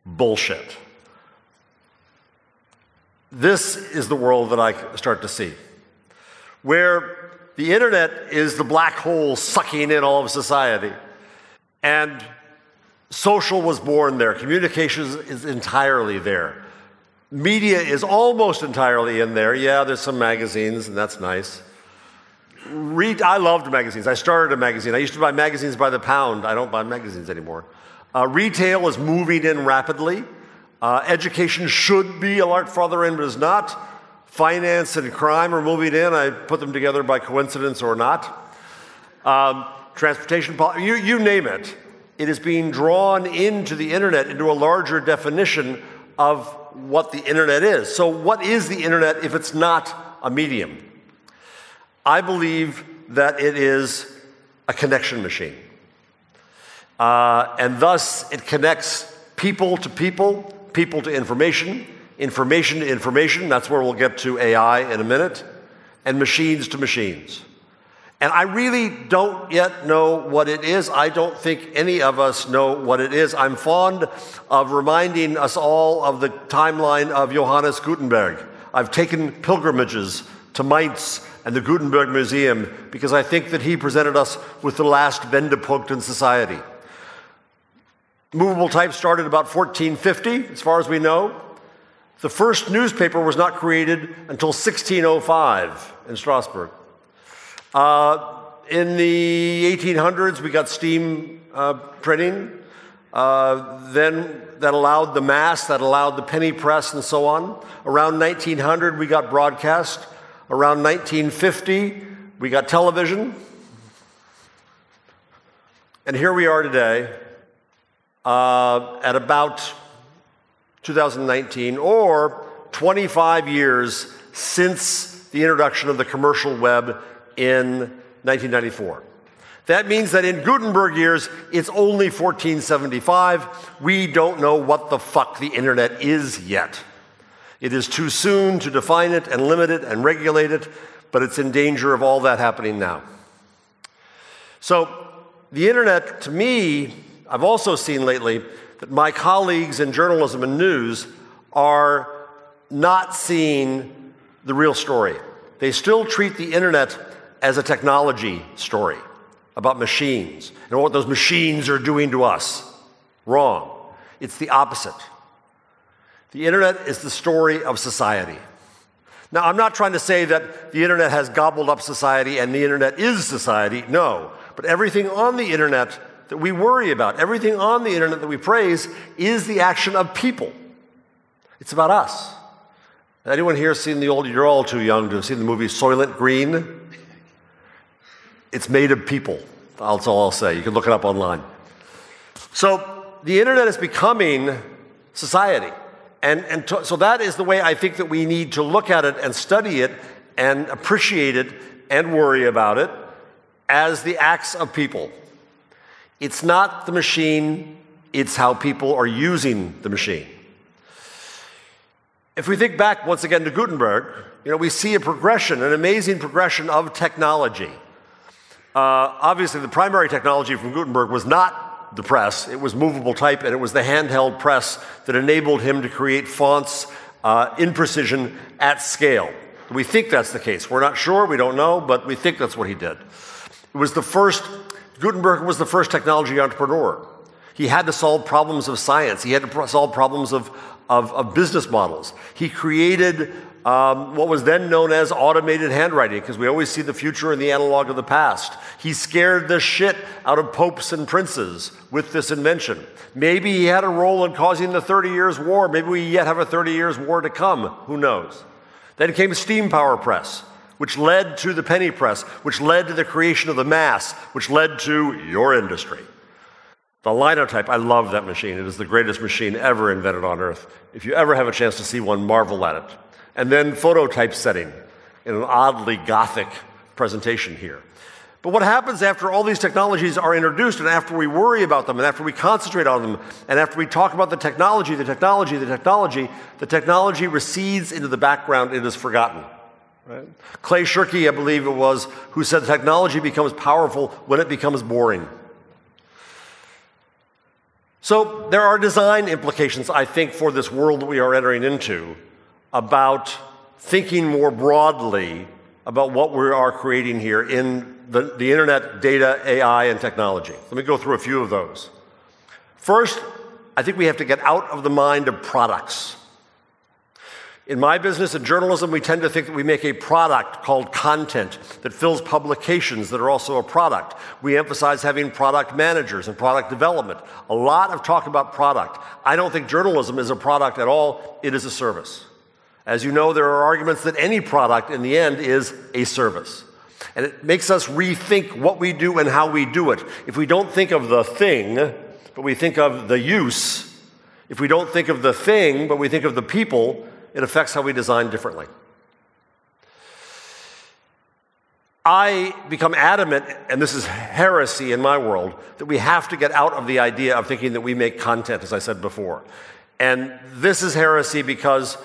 Bullshit. 0.05 0.75
This 3.31 3.75
is 3.75 4.09
the 4.09 4.15
world 4.15 4.49
that 4.49 4.59
I 4.59 4.95
start 4.95 5.21
to 5.21 5.27
see, 5.27 5.53
where 6.63 7.31
the 7.57 7.73
internet 7.73 8.11
is 8.31 8.57
the 8.57 8.63
black 8.63 8.95
hole 8.95 9.35
sucking 9.35 9.91
in 9.91 10.03
all 10.03 10.23
of 10.23 10.31
society. 10.31 10.91
And 11.83 12.25
social 13.09 13.61
was 13.61 13.79
born 13.79 14.17
there, 14.17 14.33
communications 14.33 15.15
is 15.15 15.45
entirely 15.45 16.19
there. 16.19 16.63
Media 17.31 17.79
is 17.79 18.03
almost 18.03 18.63
entirely 18.63 19.19
in 19.19 19.35
there. 19.35 19.53
Yeah, 19.53 19.83
there's 19.83 19.99
some 19.99 20.17
magazines, 20.17 20.87
and 20.87 20.97
that's 20.97 21.19
nice. 21.19 21.61
Read, 22.69 23.21
I 23.21 23.37
loved 23.37 23.71
magazines. 23.71 24.07
I 24.07 24.15
started 24.15 24.53
a 24.53 24.57
magazine. 24.57 24.95
I 24.95 24.97
used 24.97 25.13
to 25.13 25.19
buy 25.19 25.31
magazines 25.31 25.75
by 25.75 25.91
the 25.91 25.99
pound. 25.99 26.45
I 26.45 26.55
don't 26.55 26.71
buy 26.71 26.83
magazines 26.83 27.29
anymore. 27.29 27.65
Uh, 28.15 28.27
retail 28.27 28.87
is 28.87 28.97
moving 28.97 29.43
in 29.43 29.63
rapidly. 29.63 30.23
Uh, 30.81 31.03
education 31.05 31.67
should 31.67 32.19
be 32.19 32.39
a 32.39 32.45
lot 32.45 32.67
farther 32.67 33.05
in, 33.05 33.15
but 33.15 33.25
is 33.25 33.37
not 33.37 33.77
finance 34.25 34.95
and 34.95 35.11
crime 35.11 35.53
are 35.53 35.61
moving 35.61 35.93
in. 35.93 36.13
I 36.13 36.29
put 36.29 36.59
them 36.59 36.73
together 36.73 37.03
by 37.03 37.19
coincidence 37.19 37.81
or 37.81 37.95
not. 37.95 38.55
Um, 39.25 39.65
transportation, 39.95 40.57
you, 40.79 40.95
you 40.95 41.19
name 41.19 41.45
it. 41.45 41.75
It 42.19 42.29
is 42.29 42.39
being 42.39 42.69
drawn 42.69 43.25
into 43.25 43.75
the 43.75 43.93
internet, 43.93 44.27
into 44.27 44.51
a 44.51 44.53
larger 44.53 44.99
definition 44.99 45.81
of 46.19 46.47
what 46.73 47.11
the 47.13 47.23
internet 47.23 47.63
is. 47.63 47.95
So, 47.95 48.09
what 48.09 48.43
is 48.43 48.67
the 48.67 48.83
internet 48.83 49.23
if 49.23 49.33
it's 49.33 49.53
not 49.53 50.19
a 50.21 50.29
medium? 50.29 50.77
I 52.05 52.19
believe 52.21 52.83
that 53.07 53.39
it 53.39 53.57
is 53.57 54.05
a 54.67 54.73
connection 54.73 55.23
machine. 55.23 55.55
Uh, 56.99 57.55
and 57.57 57.79
thus, 57.79 58.29
it 58.33 58.45
connects 58.45 59.17
people 59.37 59.77
to 59.77 59.89
people, 59.89 60.43
people 60.73 61.01
to 61.03 61.15
information, 61.15 61.87
information 62.17 62.81
to 62.81 62.87
information, 62.87 63.47
that's 63.47 63.69
where 63.69 63.81
we'll 63.81 63.93
get 63.93 64.17
to 64.19 64.37
AI 64.37 64.91
in 64.93 64.99
a 64.99 65.03
minute, 65.05 65.43
and 66.03 66.19
machines 66.19 66.67
to 66.67 66.77
machines. 66.77 67.41
And 68.21 68.33
I 68.33 68.41
really 68.41 68.89
don't 68.89 69.49
yet 69.49 69.87
know 69.87 70.15
what 70.15 70.49
it 70.49 70.65
is. 70.65 70.89
I 70.89 71.07
don't 71.07 71.37
think 71.37 71.69
any 71.73 72.01
of 72.01 72.19
us 72.19 72.49
know 72.49 72.73
what 72.73 72.99
it 72.99 73.13
is. 73.13 73.33
I'm 73.33 73.55
fond 73.55 74.09
of 74.49 74.71
reminding 74.71 75.37
us 75.37 75.55
all 75.55 76.03
of 76.03 76.19
the 76.19 76.29
timeline 76.29 77.11
of 77.11 77.31
Johannes 77.31 77.79
Gutenberg. 77.79 78.45
I've 78.73 78.91
taken 78.91 79.31
pilgrimages 79.31 80.23
to 80.55 80.63
Mainz 80.63 81.25
and 81.45 81.55
the 81.55 81.61
Gutenberg 81.61 82.09
Museum 82.09 82.89
because 82.91 83.13
I 83.13 83.23
think 83.23 83.51
that 83.51 83.61
he 83.61 83.77
presented 83.77 84.17
us 84.17 84.37
with 84.61 84.75
the 84.75 84.83
last 84.83 85.21
Wendepunkt 85.23 85.89
in 85.89 86.01
society. 86.01 86.59
Movable 88.33 88.67
type 88.67 88.91
started 88.91 89.25
about 89.25 89.53
1450, 89.53 90.51
as 90.53 90.61
far 90.61 90.81
as 90.81 90.89
we 90.89 90.99
know. 90.99 91.41
The 92.19 92.29
first 92.29 92.69
newspaper 92.69 93.23
was 93.23 93.37
not 93.37 93.55
created 93.55 94.09
until 94.27 94.49
1605 94.49 95.93
in 96.09 96.17
Strasbourg. 96.17 96.69
Uh, 97.73 98.35
in 98.69 98.97
the 98.97 99.77
1800s, 99.77 100.41
we 100.41 100.49
got 100.49 100.69
steam 100.69 101.41
uh, 101.53 101.73
printing. 101.73 102.51
Uh, 103.13 103.91
then 103.91 104.41
that 104.59 104.73
allowed 104.73 105.13
the 105.13 105.21
mass, 105.21 105.67
that 105.67 105.81
allowed 105.81 106.11
the 106.11 106.21
penny 106.21 106.51
press, 106.51 106.93
and 106.93 107.03
so 107.03 107.25
on. 107.25 107.63
Around 107.85 108.19
1900, 108.19 108.97
we 108.97 109.05
got 109.05 109.29
broadcast. 109.29 110.07
Around 110.49 110.81
1950, 110.81 112.01
we 112.39 112.49
got 112.49 112.67
television. 112.67 113.35
And 116.07 116.15
here 116.15 116.33
we 116.33 116.47
are 116.47 116.63
today 116.63 117.15
uh, 118.25 118.99
at 119.03 119.15
about 119.15 119.73
2019, 120.81 121.77
or 121.77 122.47
25 122.71 123.47
years 123.47 124.11
since 124.33 125.27
the 125.29 125.43
introduction 125.43 125.89
of 125.89 125.97
the 125.97 126.05
commercial 126.05 126.57
web 126.57 126.97
in 127.39 127.79
1994. 128.23 129.03
That 129.67 129.87
means 129.87 130.11
that 130.11 130.25
in 130.25 130.43
Gutenberg 130.43 130.97
years, 130.97 131.29
it's 131.53 131.69
only 131.69 132.09
1475. 132.09 133.47
We 133.79 134.07
don't 134.07 134.41
know 134.41 134.55
what 134.55 134.89
the 134.89 134.99
fuck 134.99 135.39
the 135.39 135.47
internet 135.47 136.01
is 136.01 136.47
yet. 136.47 136.81
It 137.61 137.71
is 137.71 137.87
too 137.87 138.09
soon 138.09 138.59
to 138.59 138.71
define 138.71 139.11
it 139.11 139.27
and 139.27 139.47
limit 139.47 139.69
it 139.69 139.83
and 139.83 140.03
regulate 140.03 140.51
it, 140.51 140.67
but 141.11 141.23
it's 141.23 141.39
in 141.39 141.51
danger 141.51 141.93
of 141.93 142.01
all 142.01 142.19
that 142.21 142.39
happening 142.39 142.79
now. 142.79 143.03
So, 144.59 144.89
the 145.51 145.69
internet, 145.69 146.21
to 146.21 146.31
me, 146.31 146.93
I've 147.29 147.43
also 147.43 147.75
seen 147.75 148.05
lately, 148.05 148.41
that 148.79 148.91
my 148.91 149.11
colleagues 149.11 149.79
in 149.79 149.91
journalism 149.93 150.43
and 150.43 150.57
news 150.57 151.07
are 151.53 152.27
not 152.69 153.15
seeing 153.15 154.13
the 154.45 154.53
real 154.53 154.73
story. 154.73 155.15
They 155.59 155.71
still 155.71 156.05
treat 156.05 156.37
the 156.37 156.53
internet 156.53 156.97
as 157.41 157.57
a 157.57 157.63
technology 157.63 158.43
story 158.55 158.97
about 159.55 159.77
machines 159.77 160.51
and 160.69 160.81
what 160.81 160.93
those 160.93 161.07
machines 161.07 161.69
are 161.69 161.79
doing 161.79 162.11
to 162.11 162.23
us. 162.23 162.71
Wrong. 163.25 163.77
It's 164.19 164.37
the 164.37 164.49
opposite. 164.49 164.95
The 166.31 166.45
internet 166.45 166.87
is 166.87 166.99
the 166.99 167.09
story 167.09 167.63
of 167.63 167.79
society. 167.79 168.37
Now, 169.31 169.45
I'm 169.45 169.57
not 169.57 169.75
trying 169.75 169.93
to 169.93 169.99
say 169.99 170.25
that 170.25 170.71
the 170.71 170.81
internet 170.81 171.11
has 171.11 171.29
gobbled 171.29 171.69
up 171.69 171.81
society 171.81 172.39
and 172.39 172.53
the 172.53 172.63
internet 172.63 172.99
is 172.99 173.25
society. 173.25 173.83
No. 173.87 174.31
But 174.55 174.65
everything 174.65 175.07
on 175.09 175.37
the 175.37 175.51
internet 175.51 175.99
that 176.29 176.37
we 176.37 176.51
worry 176.51 176.91
about, 176.91 177.19
everything 177.19 177.55
on 177.55 177.83
the 177.83 177.91
internet 177.91 178.21
that 178.21 178.27
we 178.27 178.37
praise, 178.37 178.87
is 179.17 179.45
the 179.47 179.59
action 179.59 179.95
of 179.95 180.13
people. 180.13 180.51
It's 181.59 181.73
about 181.73 181.91
us. 181.91 182.33
Anyone 183.25 183.55
here 183.55 183.75
seen 183.75 183.99
the 183.99 184.09
old, 184.09 184.27
you're 184.27 184.47
all 184.47 184.63
too 184.63 184.81
young 184.81 185.09
to 185.09 185.17
have 185.17 185.25
seen 185.25 185.37
the 185.37 185.45
movie 185.45 185.67
Soylent 185.67 186.17
Green? 186.17 186.78
It's 188.51 188.69
made 188.69 188.91
of 188.91 189.05
people. 189.05 189.39
That's 189.77 190.07
all 190.07 190.23
I'll 190.23 190.31
say. 190.31 190.55
You 190.55 190.61
can 190.61 190.73
look 190.73 190.87
it 190.87 190.93
up 190.93 191.05
online. 191.05 191.41
So 192.53 193.05
the 193.23 193.39
internet 193.39 193.67
is 193.67 193.77
becoming 193.77 194.57
society. 195.13 195.71
And, 196.21 196.43
and 196.45 196.67
to, 196.67 196.83
so 196.83 196.95
that 196.97 197.21
is 197.21 197.35
the 197.35 197.43
way 197.43 197.61
I 197.61 197.73
think 197.73 197.97
that 197.97 198.09
we 198.09 198.25
need 198.25 198.53
to 198.53 198.63
look 198.63 198.89
at 198.89 199.05
it 199.05 199.15
and 199.21 199.33
study 199.33 199.81
it 199.81 199.91
and 200.37 200.67
appreciate 200.67 201.35
it 201.35 201.53
and 201.89 202.13
worry 202.13 202.45
about 202.45 202.77
it 202.77 202.89
as 203.67 204.03
the 204.03 204.17
acts 204.17 204.55
of 204.55 204.73
people. 204.73 205.11
It's 206.19 206.43
not 206.43 206.85
the 206.85 206.91
machine, 206.91 207.77
it's 208.11 208.35
how 208.35 208.53
people 208.53 208.93
are 208.95 209.07
using 209.07 209.79
the 209.81 209.89
machine. 209.89 210.27
If 212.35 212.47
we 212.47 212.55
think 212.55 212.77
back 212.77 213.05
once 213.05 213.23
again 213.23 213.43
to 213.43 213.51
Gutenberg, 213.51 214.05
you 214.43 214.51
know, 214.51 214.57
we 214.57 214.69
see 214.69 214.95
a 214.95 214.99
progression, 214.99 215.61
an 215.61 215.73
amazing 215.73 216.19
progression 216.19 216.69
of 216.69 216.93
technology. 216.93 217.69
Uh, 218.79 219.13
obviously, 219.19 219.59
the 219.59 219.67
primary 219.67 220.07
technology 220.07 220.55
from 220.55 220.71
Gutenberg 220.71 221.09
was 221.09 221.25
not 221.25 221.97
the 221.97 222.01
press, 222.01 222.47
it 222.47 222.61
was 222.61 222.73
movable 222.73 223.13
type, 223.13 223.43
and 223.43 223.51
it 223.51 223.57
was 223.57 223.73
the 223.73 223.81
handheld 223.81 224.39
press 224.39 224.81
that 225.05 225.17
enabled 225.17 225.61
him 225.61 225.81
to 225.81 225.89
create 225.89 226.29
fonts 226.29 226.87
uh, 227.25 227.53
in 227.57 227.73
precision 227.73 228.37
at 228.57 228.81
scale. 228.81 229.29
We 229.69 229.83
think 229.83 230.09
that's 230.09 230.31
the 230.31 230.39
case. 230.39 230.69
We're 230.69 230.79
not 230.79 230.95
sure, 230.95 231.25
we 231.25 231.35
don't 231.35 231.57
know, 231.57 231.81
but 231.81 232.07
we 232.07 232.15
think 232.15 232.37
that's 232.37 232.55
what 232.55 232.69
he 232.69 232.73
did. 232.73 232.97
It 233.73 233.77
was 233.77 233.91
the 233.91 234.01
first 234.01 234.43
Gutenberg 234.99 235.43
was 235.43 235.57
the 235.57 235.65
first 235.65 235.91
technology 235.91 236.39
entrepreneur. 236.39 237.05
He 237.55 237.67
had 237.67 237.85
to 237.87 237.91
solve 237.91 238.25
problems 238.25 238.69
of 238.69 238.79
science. 238.79 239.23
He 239.23 239.33
had 239.33 239.43
to 239.43 239.67
solve 239.67 239.91
problems 239.91 240.31
of, 240.31 240.49
of, 240.87 241.11
of 241.11 241.35
business 241.35 241.69
models. 241.69 242.13
He 242.33 242.47
created 242.47 243.33
um, 243.69 244.15
what 244.15 244.27
was 244.27 244.45
then 244.45 244.67
known 244.67 244.91
as 244.91 245.11
automated 245.11 245.69
handwriting, 245.69 246.19
because 246.19 246.39
we 246.39 246.47
always 246.47 246.69
see 246.69 246.81
the 246.81 246.93
future 246.93 247.31
in 247.31 247.37
the 247.37 247.51
analog 247.51 247.91
of 247.91 247.95
the 247.95 248.01
past. 248.01 248.57
He 248.79 248.93
scared 248.93 249.47
the 249.47 249.59
shit 249.59 249.95
out 250.25 250.39
of 250.39 250.51
popes 250.51 250.91
and 250.91 251.07
princes 251.07 251.71
with 251.91 252.11
this 252.11 252.31
invention. 252.31 252.83
Maybe 253.13 253.53
he 253.53 253.65
had 253.65 253.83
a 253.83 253.87
role 253.87 254.25
in 254.25 254.33
causing 254.33 254.71
the 254.71 254.81
30 254.81 255.09
Years' 255.09 255.39
War. 255.39 255.67
Maybe 255.67 255.87
we 255.87 256.01
yet 256.01 256.25
have 256.25 256.39
a 256.39 256.47
30 256.47 256.71
Years' 256.71 256.97
War 256.97 257.21
to 257.21 257.29
come. 257.29 257.67
Who 257.85 257.97
knows? 257.97 258.43
Then 258.97 259.13
came 259.13 259.35
steam 259.35 259.69
power 259.69 259.97
press, 259.97 260.39
which 260.79 260.97
led 260.97 261.37
to 261.39 261.53
the 261.53 261.61
penny 261.61 261.91
press, 261.91 262.23
which 262.41 262.59
led 262.59 262.87
to 262.87 262.95
the 262.95 263.05
creation 263.05 263.51
of 263.51 263.55
the 263.55 263.63
mass, 263.63 264.13
which 264.33 264.49
led 264.49 264.79
to 264.79 265.13
your 265.27 265.53
industry. 265.53 266.01
The 267.03 267.13
linotype, 267.13 267.69
I 267.69 267.75
love 267.75 268.13
that 268.13 268.25
machine. 268.25 268.57
It 268.57 268.65
is 268.65 268.77
the 268.77 268.85
greatest 268.85 269.21
machine 269.21 269.55
ever 269.55 269.91
invented 269.91 270.23
on 270.23 270.39
earth. 270.39 270.75
If 270.95 271.05
you 271.05 271.13
ever 271.13 271.35
have 271.35 271.47
a 271.47 271.51
chance 271.51 271.77
to 271.77 271.83
see 271.83 271.99
one, 271.99 272.25
marvel 272.25 272.65
at 272.65 272.75
it 272.75 272.97
and 273.35 273.51
then 273.51 273.73
phototypesetting 273.73 274.71
in 275.25 275.35
an 275.35 275.43
oddly 275.43 275.97
gothic 275.97 276.47
presentation 276.95 277.55
here. 277.55 277.81
But 278.41 278.53
what 278.53 278.61
happens 278.61 279.03
after 279.03 279.29
all 279.29 279.43
these 279.43 279.59
technologies 279.59 280.17
are 280.17 280.33
introduced 280.33 280.79
and 280.79 280.87
after 280.87 281.15
we 281.15 281.27
worry 281.27 281.63
about 281.63 281.87
them 281.87 281.97
and 281.97 282.05
after 282.05 282.23
we 282.23 282.31
concentrate 282.31 282.87
on 282.87 283.01
them 283.01 283.19
and 283.49 283.59
after 283.59 283.77
we 283.77 283.85
talk 283.85 284.13
about 284.13 284.29
the 284.29 284.37
technology, 284.37 284.95
the 284.95 285.03
technology, 285.03 285.57
the 285.57 285.65
technology, 285.65 286.29
the 286.59 286.65
technology 286.65 287.27
recedes 287.27 287.91
into 287.91 288.07
the 288.07 288.17
background, 288.17 288.73
and 288.73 288.85
is 288.85 288.95
forgotten. 288.95 289.43
Right? 290.05 290.27
Clay 290.61 290.83
Shirky, 290.83 291.27
I 291.27 291.31
believe 291.31 291.67
it 291.67 291.71
was, 291.71 292.05
who 292.31 292.45
said 292.45 292.63
technology 292.65 293.19
becomes 293.19 293.51
powerful 293.51 294.07
when 294.25 294.39
it 294.39 294.47
becomes 294.47 294.81
boring. 294.81 295.27
So 298.01 298.47
there 298.49 298.61
are 298.61 298.79
design 298.79 299.27
implications, 299.27 299.89
I 299.89 300.05
think, 300.05 300.31
for 300.31 300.51
this 300.51 300.71
world 300.71 301.01
that 301.01 301.07
we 301.07 301.19
are 301.19 301.35
entering 301.35 301.63
into 301.63 302.15
about 302.73 303.35
thinking 303.77 304.27
more 304.27 304.51
broadly 304.51 305.47
about 305.85 306.11
what 306.11 306.31
we 306.31 306.49
are 306.49 306.71
creating 306.71 307.19
here 307.19 307.41
in 307.41 307.97
the, 308.09 308.35
the 308.37 308.51
internet, 308.51 309.01
data, 309.01 309.41
AI, 309.45 309.85
and 309.85 309.99
technology. 309.99 310.53
Let 310.53 310.73
me 310.73 310.83
go 310.83 310.97
through 310.97 311.15
a 311.15 311.19
few 311.19 311.41
of 311.41 311.49
those. 311.49 311.89
First, 312.77 313.19
I 313.77 313.83
think 313.83 313.97
we 313.97 314.05
have 314.05 314.17
to 314.17 314.25
get 314.25 314.39
out 314.39 314.69
of 314.69 314.83
the 314.83 314.89
mind 314.89 315.27
of 315.27 315.41
products. 315.41 316.15
In 317.65 317.79
my 317.79 317.99
business 317.99 318.33
in 318.33 318.43
journalism, 318.43 318.89
we 318.89 318.99
tend 318.99 319.21
to 319.21 319.29
think 319.29 319.45
that 319.45 319.55
we 319.55 319.61
make 319.61 319.85
a 319.85 319.93
product 319.93 320.63
called 320.63 320.91
content 320.91 321.59
that 321.83 321.93
fills 321.93 322.19
publications 322.19 323.11
that 323.11 323.21
are 323.21 323.29
also 323.29 323.57
a 323.57 323.63
product. 323.63 324.15
We 324.41 324.57
emphasize 324.57 325.03
having 325.03 325.29
product 325.29 325.75
managers 325.75 326.27
and 326.27 326.35
product 326.35 326.71
development. 326.71 327.19
A 327.47 327.53
lot 327.53 327.91
of 327.91 328.01
talk 328.01 328.25
about 328.25 328.53
product. 328.53 328.97
I 329.23 329.35
don't 329.35 329.51
think 329.51 329.67
journalism 329.67 330.17
is 330.17 330.31
a 330.31 330.35
product 330.35 330.79
at 330.79 330.87
all, 330.87 331.39
it 331.43 331.53
is 331.53 331.63
a 331.63 331.69
service. 331.69 332.25
As 332.89 333.03
you 333.03 333.11
know, 333.11 333.33
there 333.33 333.45
are 333.45 333.65
arguments 333.65 334.01
that 334.05 334.15
any 334.17 334.41
product 334.41 334.89
in 334.89 335.03
the 335.03 335.15
end 335.15 335.37
is 335.37 335.75
a 335.93 336.05
service. 336.05 336.63
And 337.15 337.23
it 337.23 337.43
makes 337.43 337.69
us 337.69 337.85
rethink 337.85 338.57
what 338.57 338.79
we 338.79 338.93
do 338.93 339.19
and 339.19 339.29
how 339.29 339.51
we 339.51 339.67
do 339.67 339.91
it. 339.91 340.03
If 340.25 340.35
we 340.35 340.47
don't 340.47 340.71
think 340.71 340.89
of 340.89 341.07
the 341.07 341.23
thing, 341.23 341.75
but 341.75 342.41
we 342.41 342.55
think 342.55 342.79
of 342.79 343.07
the 343.07 343.19
use, 343.19 343.95
if 344.49 344.59
we 344.59 344.67
don't 344.67 344.89
think 344.89 345.07
of 345.07 345.21
the 345.21 345.33
thing, 345.33 345.87
but 345.87 345.97
we 345.97 346.09
think 346.09 346.23
of 346.23 346.33
the 346.33 346.41
people, 346.41 347.07
it 347.35 347.43
affects 347.43 347.75
how 347.75 347.83
we 347.83 347.93
design 347.93 348.31
differently. 348.31 348.65
I 352.03 352.55
become 352.69 352.95
adamant, 352.95 353.45
and 353.69 353.79
this 353.79 353.93
is 353.93 354.07
heresy 354.07 354.93
in 354.93 354.99
my 354.99 355.19
world, 355.19 355.53
that 355.77 355.85
we 355.85 355.99
have 355.99 356.27
to 356.29 356.37
get 356.37 356.51
out 356.53 356.73
of 356.73 356.87
the 356.87 356.97
idea 356.97 357.37
of 357.37 357.45
thinking 357.45 357.73
that 357.73 357.81
we 357.81 357.93
make 357.93 358.19
content, 358.19 358.63
as 358.63 358.73
I 358.73 358.79
said 358.79 358.99
before. 358.99 359.43
And 359.99 360.33
this 360.53 360.81
is 360.81 360.95
heresy 360.95 361.43
because 361.43 361.95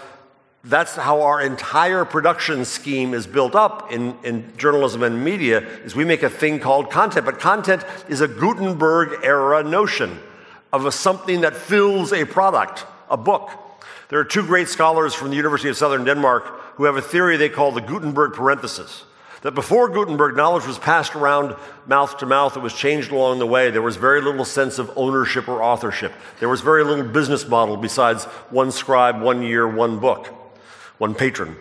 that's 0.65 0.97
how 0.97 1.21
our 1.21 1.43
entire 1.43 2.07
production 2.07 2.65
scheme 2.65 3.13
is 3.13 3.27
built 3.27 3.55
up 3.55 3.93
in, 3.93 4.17
in 4.25 4.57
journalism 4.57 5.03
and 5.03 5.23
media 5.23 5.59
is 5.59 5.95
we 5.95 6.07
make 6.07 6.23
a 6.23 6.31
thing 6.31 6.59
called 6.59 6.91
content. 6.91 7.27
But 7.27 7.39
content 7.39 7.85
is 8.09 8.23
a 8.23 8.29
gutenberg 8.29 9.23
era 9.23 9.63
notion 9.63 10.19
of 10.73 10.87
a, 10.87 10.93
something 10.93 11.43
that 11.43 11.55
fills 11.55 12.13
a 12.13 12.25
product 12.25 12.87
a 13.11 13.17
book. 13.17 13.51
There 14.09 14.19
are 14.19 14.25
two 14.25 14.43
great 14.43 14.69
scholars 14.69 15.13
from 15.13 15.29
the 15.29 15.37
university 15.37 15.69
of 15.69 15.77
southern 15.77 16.05
denmark 16.05 16.45
who 16.77 16.85
have 16.85 16.97
a 16.97 17.03
theory 17.03 17.37
they 17.37 17.51
call 17.51 17.71
the 17.71 17.83
gutenberg 17.83 18.33
parenthesis. 18.33 19.05
That 19.43 19.55
before 19.55 19.91
gutenberg 19.91 20.35
knowledge 20.35 20.67
was 20.67 20.79
passed 20.79 21.15
around 21.15 21.55
mouth 21.87 22.17
to 22.19 22.27
mouth 22.27 22.57
it 22.57 22.61
was 22.61 22.73
changed 22.73 23.13
along 23.13 23.39
the 23.39 23.47
way. 23.47 23.71
There 23.71 23.83
was 23.83 23.97
very 23.97 24.23
little 24.23 24.47
sense 24.47 24.79
of 24.79 24.91
ownership 24.97 25.47
or 25.47 25.63
authorship. 25.63 26.15
There 26.41 26.49
was 26.49 26.63
very 26.63 26.83
little 26.83 27.05
business 27.05 27.47
model 27.47 27.77
besides 27.77 28.25
one 28.49 28.73
scribe 28.73 29.21
one 29.21 29.43
year 29.43 29.69
one 29.69 29.99
book 29.99 30.33
one 30.99 31.15
patron. 31.15 31.57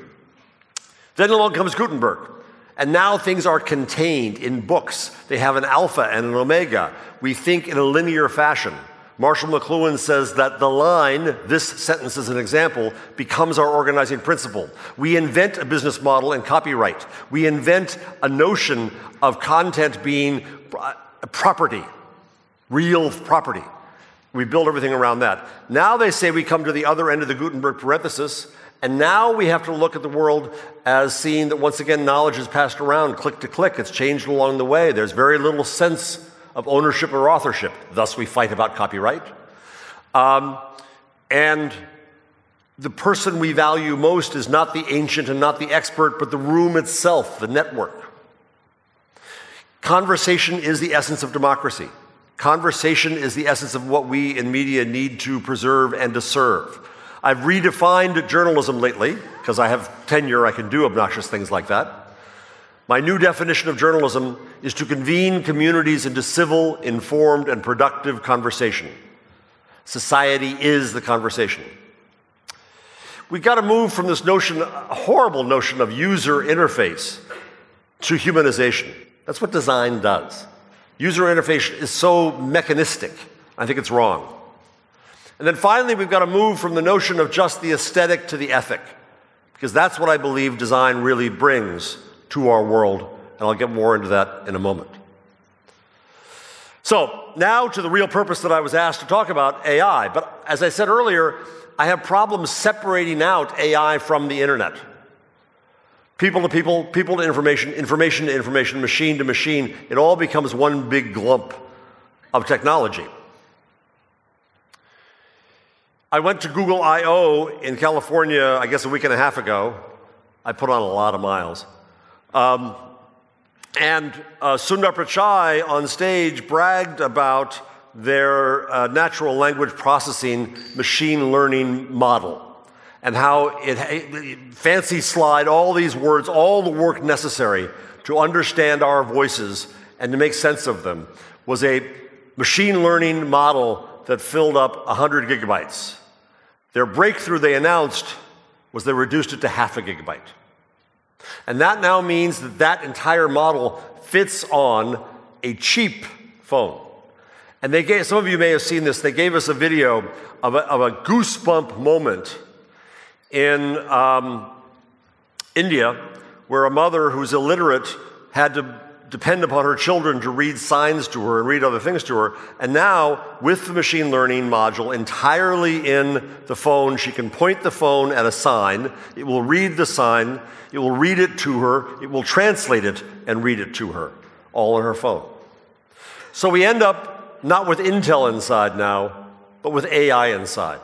Then 1.16 1.30
along 1.30 1.54
comes 1.54 1.75
Gutenberg. 1.75 2.30
And 2.75 2.92
now 2.92 3.18
things 3.18 3.46
are 3.46 3.60
contained 3.60 4.40
in 4.40 4.62
books. 4.62 5.10
They 5.28 5.38
have 5.38 5.56
an 5.56 5.63
alpha 5.63 6.02
and 6.02 6.25
an 6.25 6.34
omega. 6.34 6.94
We 7.22 7.34
think 7.34 7.68
in 7.68 7.78
a 7.78 7.84
linear 7.84 8.28
fashion. 8.30 8.74
Marshall 9.20 9.50
McLuhan 9.50 10.00
says 10.00 10.34
that 10.36 10.58
the 10.58 10.70
line, 10.70 11.38
this 11.46 11.68
sentence 11.68 12.18
is 12.18 12.30
an 12.30 12.38
example, 12.38 12.92
becomes 13.16 13.60
our 13.60 13.70
organizing 13.70 14.20
principle. 14.20 14.70
We 14.98 15.18
invent 15.18 15.60
a 15.60 15.66
business 15.66 16.02
model 16.02 16.34
and 16.34 16.44
copyright. 16.44 17.06
We 17.30 17.46
invent 17.46 18.00
a 18.24 18.30
notion 18.30 18.92
of 19.22 19.40
content 19.40 20.02
being 20.04 20.44
uh, 20.78 20.94
property, 21.32 21.84
real 22.72 23.12
property. 23.12 23.63
We 24.34 24.46
build 24.46 24.68
everything 24.68 24.94
around 24.94 25.20
that. 25.20 25.48
Now 25.70 25.96
they 25.96 26.10
say 26.10 26.32
we 26.32 26.44
come 26.44 26.63
to 26.63 26.72
the 26.72 26.86
other 26.86 27.12
end 27.12 27.22
of 27.22 27.28
the 27.28 27.36
Gutenberg 27.36 27.78
parenthesis, 27.78 28.48
and 28.84 28.98
now 28.98 29.32
we 29.32 29.46
have 29.46 29.63
to 29.63 29.72
look 29.72 29.96
at 29.96 30.02
the 30.02 30.10
world 30.10 30.54
as 30.86 31.16
seeing 31.16 31.48
that 31.50 31.56
once 31.56 31.80
again 31.80 32.04
knowledge 32.04 32.38
is 32.38 32.50
passed 32.50 32.82
around 32.82 33.16
click 33.16 33.40
to 33.40 33.48
click. 33.48 33.80
It's 33.80 33.90
changed 33.90 34.28
along 34.28 34.58
the 34.58 34.66
way. 34.66 34.92
There's 34.92 35.13
very 35.13 35.38
little 35.38 35.63
sense 35.63 36.30
of 36.54 36.68
ownership 36.68 37.13
or 37.13 37.30
authorship. 37.30 37.72
Thus, 37.94 38.18
we 38.18 38.25
fight 38.25 38.52
about 38.52 38.75
copyright. 38.75 39.24
Um, 40.13 40.58
and 41.32 41.74
the 42.78 42.90
person 42.90 43.40
we 43.40 43.54
value 43.54 43.96
most 43.96 44.36
is 44.36 44.50
not 44.50 44.74
the 44.74 44.84
ancient 44.90 45.30
and 45.30 45.40
not 45.40 45.60
the 45.60 45.72
expert, 45.72 46.20
but 46.20 46.30
the 46.30 46.38
room 46.38 46.75
itself, 46.75 47.40
the 47.40 47.48
network. 47.48 48.12
Conversation 49.80 50.60
is 50.60 50.82
the 50.82 50.94
essence 50.94 51.24
of 51.24 51.32
democracy. 51.32 51.88
Conversation 52.36 53.13
is 53.13 53.34
the 53.34 53.48
essence 53.48 53.75
of 53.75 53.88
what 53.88 54.10
we 54.10 54.38
in 54.38 54.52
media 54.52 54.84
need 54.84 55.22
to 55.22 55.40
preserve 55.40 55.94
and 55.94 56.13
to 56.16 56.20
serve. 56.20 56.90
I've 57.24 57.38
redefined 57.39 58.27
journalism 58.27 58.82
lately 58.82 59.15
because 59.15 59.58
I 59.58 59.70
have 59.70 60.06
tenure, 60.08 60.46
I 60.46 60.51
can 60.51 60.70
do 60.70 60.86
obnoxious 60.86 61.27
things 61.27 61.50
like 61.50 61.68
that. 61.68 62.08
My 62.89 63.00
new 63.00 63.18
definition 63.18 63.70
of 63.70 63.77
journalism 63.77 64.38
is 64.62 64.74
to 64.75 64.86
convene 64.86 65.42
communities 65.42 66.06
into 66.06 66.22
civil, 66.22 66.75
informed, 66.77 67.48
and 67.48 67.63
productive 67.63 68.22
conversation. 68.24 68.89
Society 69.86 70.51
is 70.60 70.92
the 70.92 71.00
conversation. 71.00 71.63
We've 73.30 73.42
got 73.42 73.56
to 73.56 73.62
move 73.62 73.94
from 73.94 74.08
this 74.08 74.25
notion, 74.25 74.62
horrible 74.62 75.46
notion 75.46 75.80
of 75.80 75.94
user 75.94 76.44
interface, 76.44 77.20
to 78.01 78.15
humanization. 78.15 78.94
That's 79.25 79.42
what 79.42 79.51
design 79.51 80.01
does. 80.01 80.46
User 80.98 81.24
interface 81.24 81.72
is 81.72 81.89
so 81.89 82.38
mechanistic. 82.38 83.13
I 83.58 83.65
think 83.65 83.80
it's 83.80 83.92
wrong. 83.92 84.42
And 85.40 85.48
then 85.48 85.56
finally, 85.56 85.96
we've 85.96 86.10
got 86.10 86.20
to 86.20 86.28
move 86.28 86.60
from 86.60 86.75
the 86.75 86.82
notion 86.82 87.20
of 87.20 87.32
just 87.32 87.62
the 87.62 87.72
aesthetic 87.72 88.28
to 88.30 88.38
the 88.38 88.52
ethic, 88.52 88.82
because 89.54 89.74
that's 89.74 90.00
what 90.00 90.10
I 90.10 90.18
believe 90.18 90.58
design 90.58 90.98
really 90.98 91.30
brings 91.30 91.98
to 92.30 92.50
our 92.50 92.63
world. 92.63 93.02
And 93.02 93.42
I'll 93.42 93.54
get 93.54 93.70
more 93.70 93.96
into 93.96 94.10
that 94.10 94.48
in 94.48 94.56
a 94.56 94.60
moment. 94.60 94.90
So, 96.84 97.32
now 97.36 97.68
to 97.68 97.82
the 97.82 97.90
real 97.90 98.08
purpose 98.08 98.42
that 98.42 98.52
I 98.52 98.60
was 98.60 98.74
asked 98.74 99.00
to 99.00 99.08
talk 99.08 99.30
about 99.30 99.66
AI. 99.66 100.10
But 100.10 100.44
as 100.46 100.62
I 100.62 100.70
said 100.70 100.90
earlier, 100.90 101.40
I 101.80 101.88
have 101.88 102.04
problems 102.04 102.52
separating 102.52 103.22
out 103.22 103.58
AI 103.58 103.98
from 103.98 104.28
the 104.28 104.42
internet. 104.42 104.74
People 106.18 106.42
to 106.42 106.50
people, 106.50 106.84
people 106.84 107.18
to 107.18 107.24
information, 107.24 107.74
information 107.74 108.28
to 108.28 108.36
information, 108.36 108.82
machine 108.82 109.18
to 109.18 109.24
machine. 109.24 109.75
It 109.90 109.98
all 109.98 110.16
becomes 110.16 110.54
one 110.54 110.90
big 110.90 111.13
glump 111.13 111.54
of 112.34 112.46
technology. 112.46 113.06
I 116.13 116.20
went 116.20 116.41
to 116.41 116.48
Google 116.48 116.84
I/O 116.84 117.48
in 117.48 117.75
California, 117.75 118.46
I 118.62 118.67
guess 118.67 118.86
a 118.86 118.89
week 118.89 119.03
and 119.03 119.12
a 119.12 119.17
half 119.17 119.39
ago. 119.39 119.74
I 120.46 120.51
put 120.51 120.70
on 120.70 120.79
a 120.79 120.86
lot 120.86 121.15
of 121.15 121.22
miles. 121.22 121.65
Um, 122.36 122.75
and 123.79 124.13
uh, 124.39 124.53
Sundar 124.53 124.93
Pichai 124.93 125.67
on 125.67 125.88
stage 125.88 126.48
bragged 126.48 127.00
about 127.00 127.60
their 127.96 128.72
uh, 128.72 128.86
natural 128.86 129.34
language 129.34 129.72
processing 129.72 130.55
machine 130.75 131.32
learning 131.32 131.91
model 131.91 132.60
and 133.01 133.15
how 133.15 133.58
it, 133.63 133.79
it, 133.79 134.53
fancy 134.53 135.01
slide 135.01 135.48
all 135.48 135.74
these 135.74 135.96
words, 135.96 136.29
all 136.29 136.62
the 136.62 136.70
work 136.70 137.01
necessary 137.01 137.67
to 138.03 138.20
understand 138.20 138.84
our 138.84 139.03
voices 139.03 139.65
and 140.00 140.12
to 140.12 140.17
make 140.20 140.36
sense 140.36 140.67
of 140.67 140.84
them 140.84 141.08
was 141.48 141.63
a 141.63 141.82
machine 142.38 142.84
learning 142.84 143.27
model 143.32 143.89
that 144.05 144.22
filled 144.22 144.55
up 144.55 144.86
100 144.86 145.27
gigabytes. 145.27 145.98
Their 146.74 146.86
breakthrough 146.86 147.39
they 147.39 147.53
announced 147.53 148.15
was 148.72 148.84
they 148.84 148.94
reduced 148.94 149.32
it 149.34 149.42
to 149.42 149.48
half 149.48 149.77
a 149.77 149.82
gigabyte. 149.82 150.20
And 151.48 151.62
that 151.62 151.82
now 151.82 152.01
means 152.01 152.42
that 152.42 152.58
that 152.58 152.84
entire 152.84 153.30
model 153.30 153.82
fits 154.01 154.44
on 154.51 155.03
a 155.44 155.53
cheap 155.53 156.06
phone. 156.42 156.82
And 157.62 157.74
they 157.74 157.84
gave, 157.84 158.06
some 158.06 158.18
of 158.18 158.27
you 158.27 158.38
may 158.38 158.50
have 158.50 158.62
seen 158.62 158.84
this, 158.84 159.01
they 159.01 159.12
gave 159.12 159.36
us 159.36 159.48
a 159.48 159.53
video 159.53 160.12
of 160.42 160.56
a, 160.56 160.60
of 160.60 160.82
a 160.82 160.92
goosebump 160.92 161.80
moment 161.80 162.38
in 163.32 163.77
um, 163.88 164.51
India 165.56 165.94
where 166.48 166.65
a 166.65 166.72
mother 166.72 167.10
who's 167.10 167.34
illiterate 167.34 167.88
had 168.32 168.56
to 168.56 168.83
depend 169.13 169.43
upon 169.43 169.63
her 169.63 169.75
children 169.75 170.20
to 170.20 170.32
read 170.32 170.58
signs 170.58 171.08
to 171.08 171.24
her 171.24 171.38
and 171.38 171.48
read 171.48 171.63
other 171.63 171.79
things 171.79 172.03
to 172.03 172.15
her. 172.15 172.34
And 172.60 172.74
now, 172.74 173.24
with 173.41 173.67
the 173.67 173.74
machine 173.74 174.10
learning 174.10 174.50
module 174.50 174.93
entirely 174.93 175.88
in 175.88 176.36
the 176.48 176.55
phone, 176.55 176.98
she 176.98 177.12
can 177.12 177.29
point 177.29 177.62
the 177.62 177.70
phone 177.70 178.12
at 178.12 178.25
a 178.25 178.32
sign. 178.32 178.91
It 179.15 179.25
will 179.25 179.43
read 179.43 179.77
the 179.77 179.86
sign. 179.86 180.41
It 180.72 180.79
will 180.79 180.89
read 180.89 181.20
it 181.20 181.38
to 181.39 181.60
her. 181.60 182.01
It 182.01 182.10
will 182.10 182.24
translate 182.24 182.86
it 182.86 183.03
and 183.27 183.43
read 183.43 183.60
it 183.60 183.75
to 183.75 183.91
her, 183.91 184.12
all 184.51 184.77
on 184.77 184.82
her 184.82 184.96
phone. 184.96 185.29
So 186.32 186.50
we 186.50 186.65
end 186.65 186.82
up 186.82 187.43
not 187.43 187.67
with 187.67 187.77
Intel 187.77 188.34
inside 188.34 188.75
now, 188.75 189.27
but 189.62 189.74
with 189.74 189.86
AI 189.86 190.29
inside. 190.29 190.79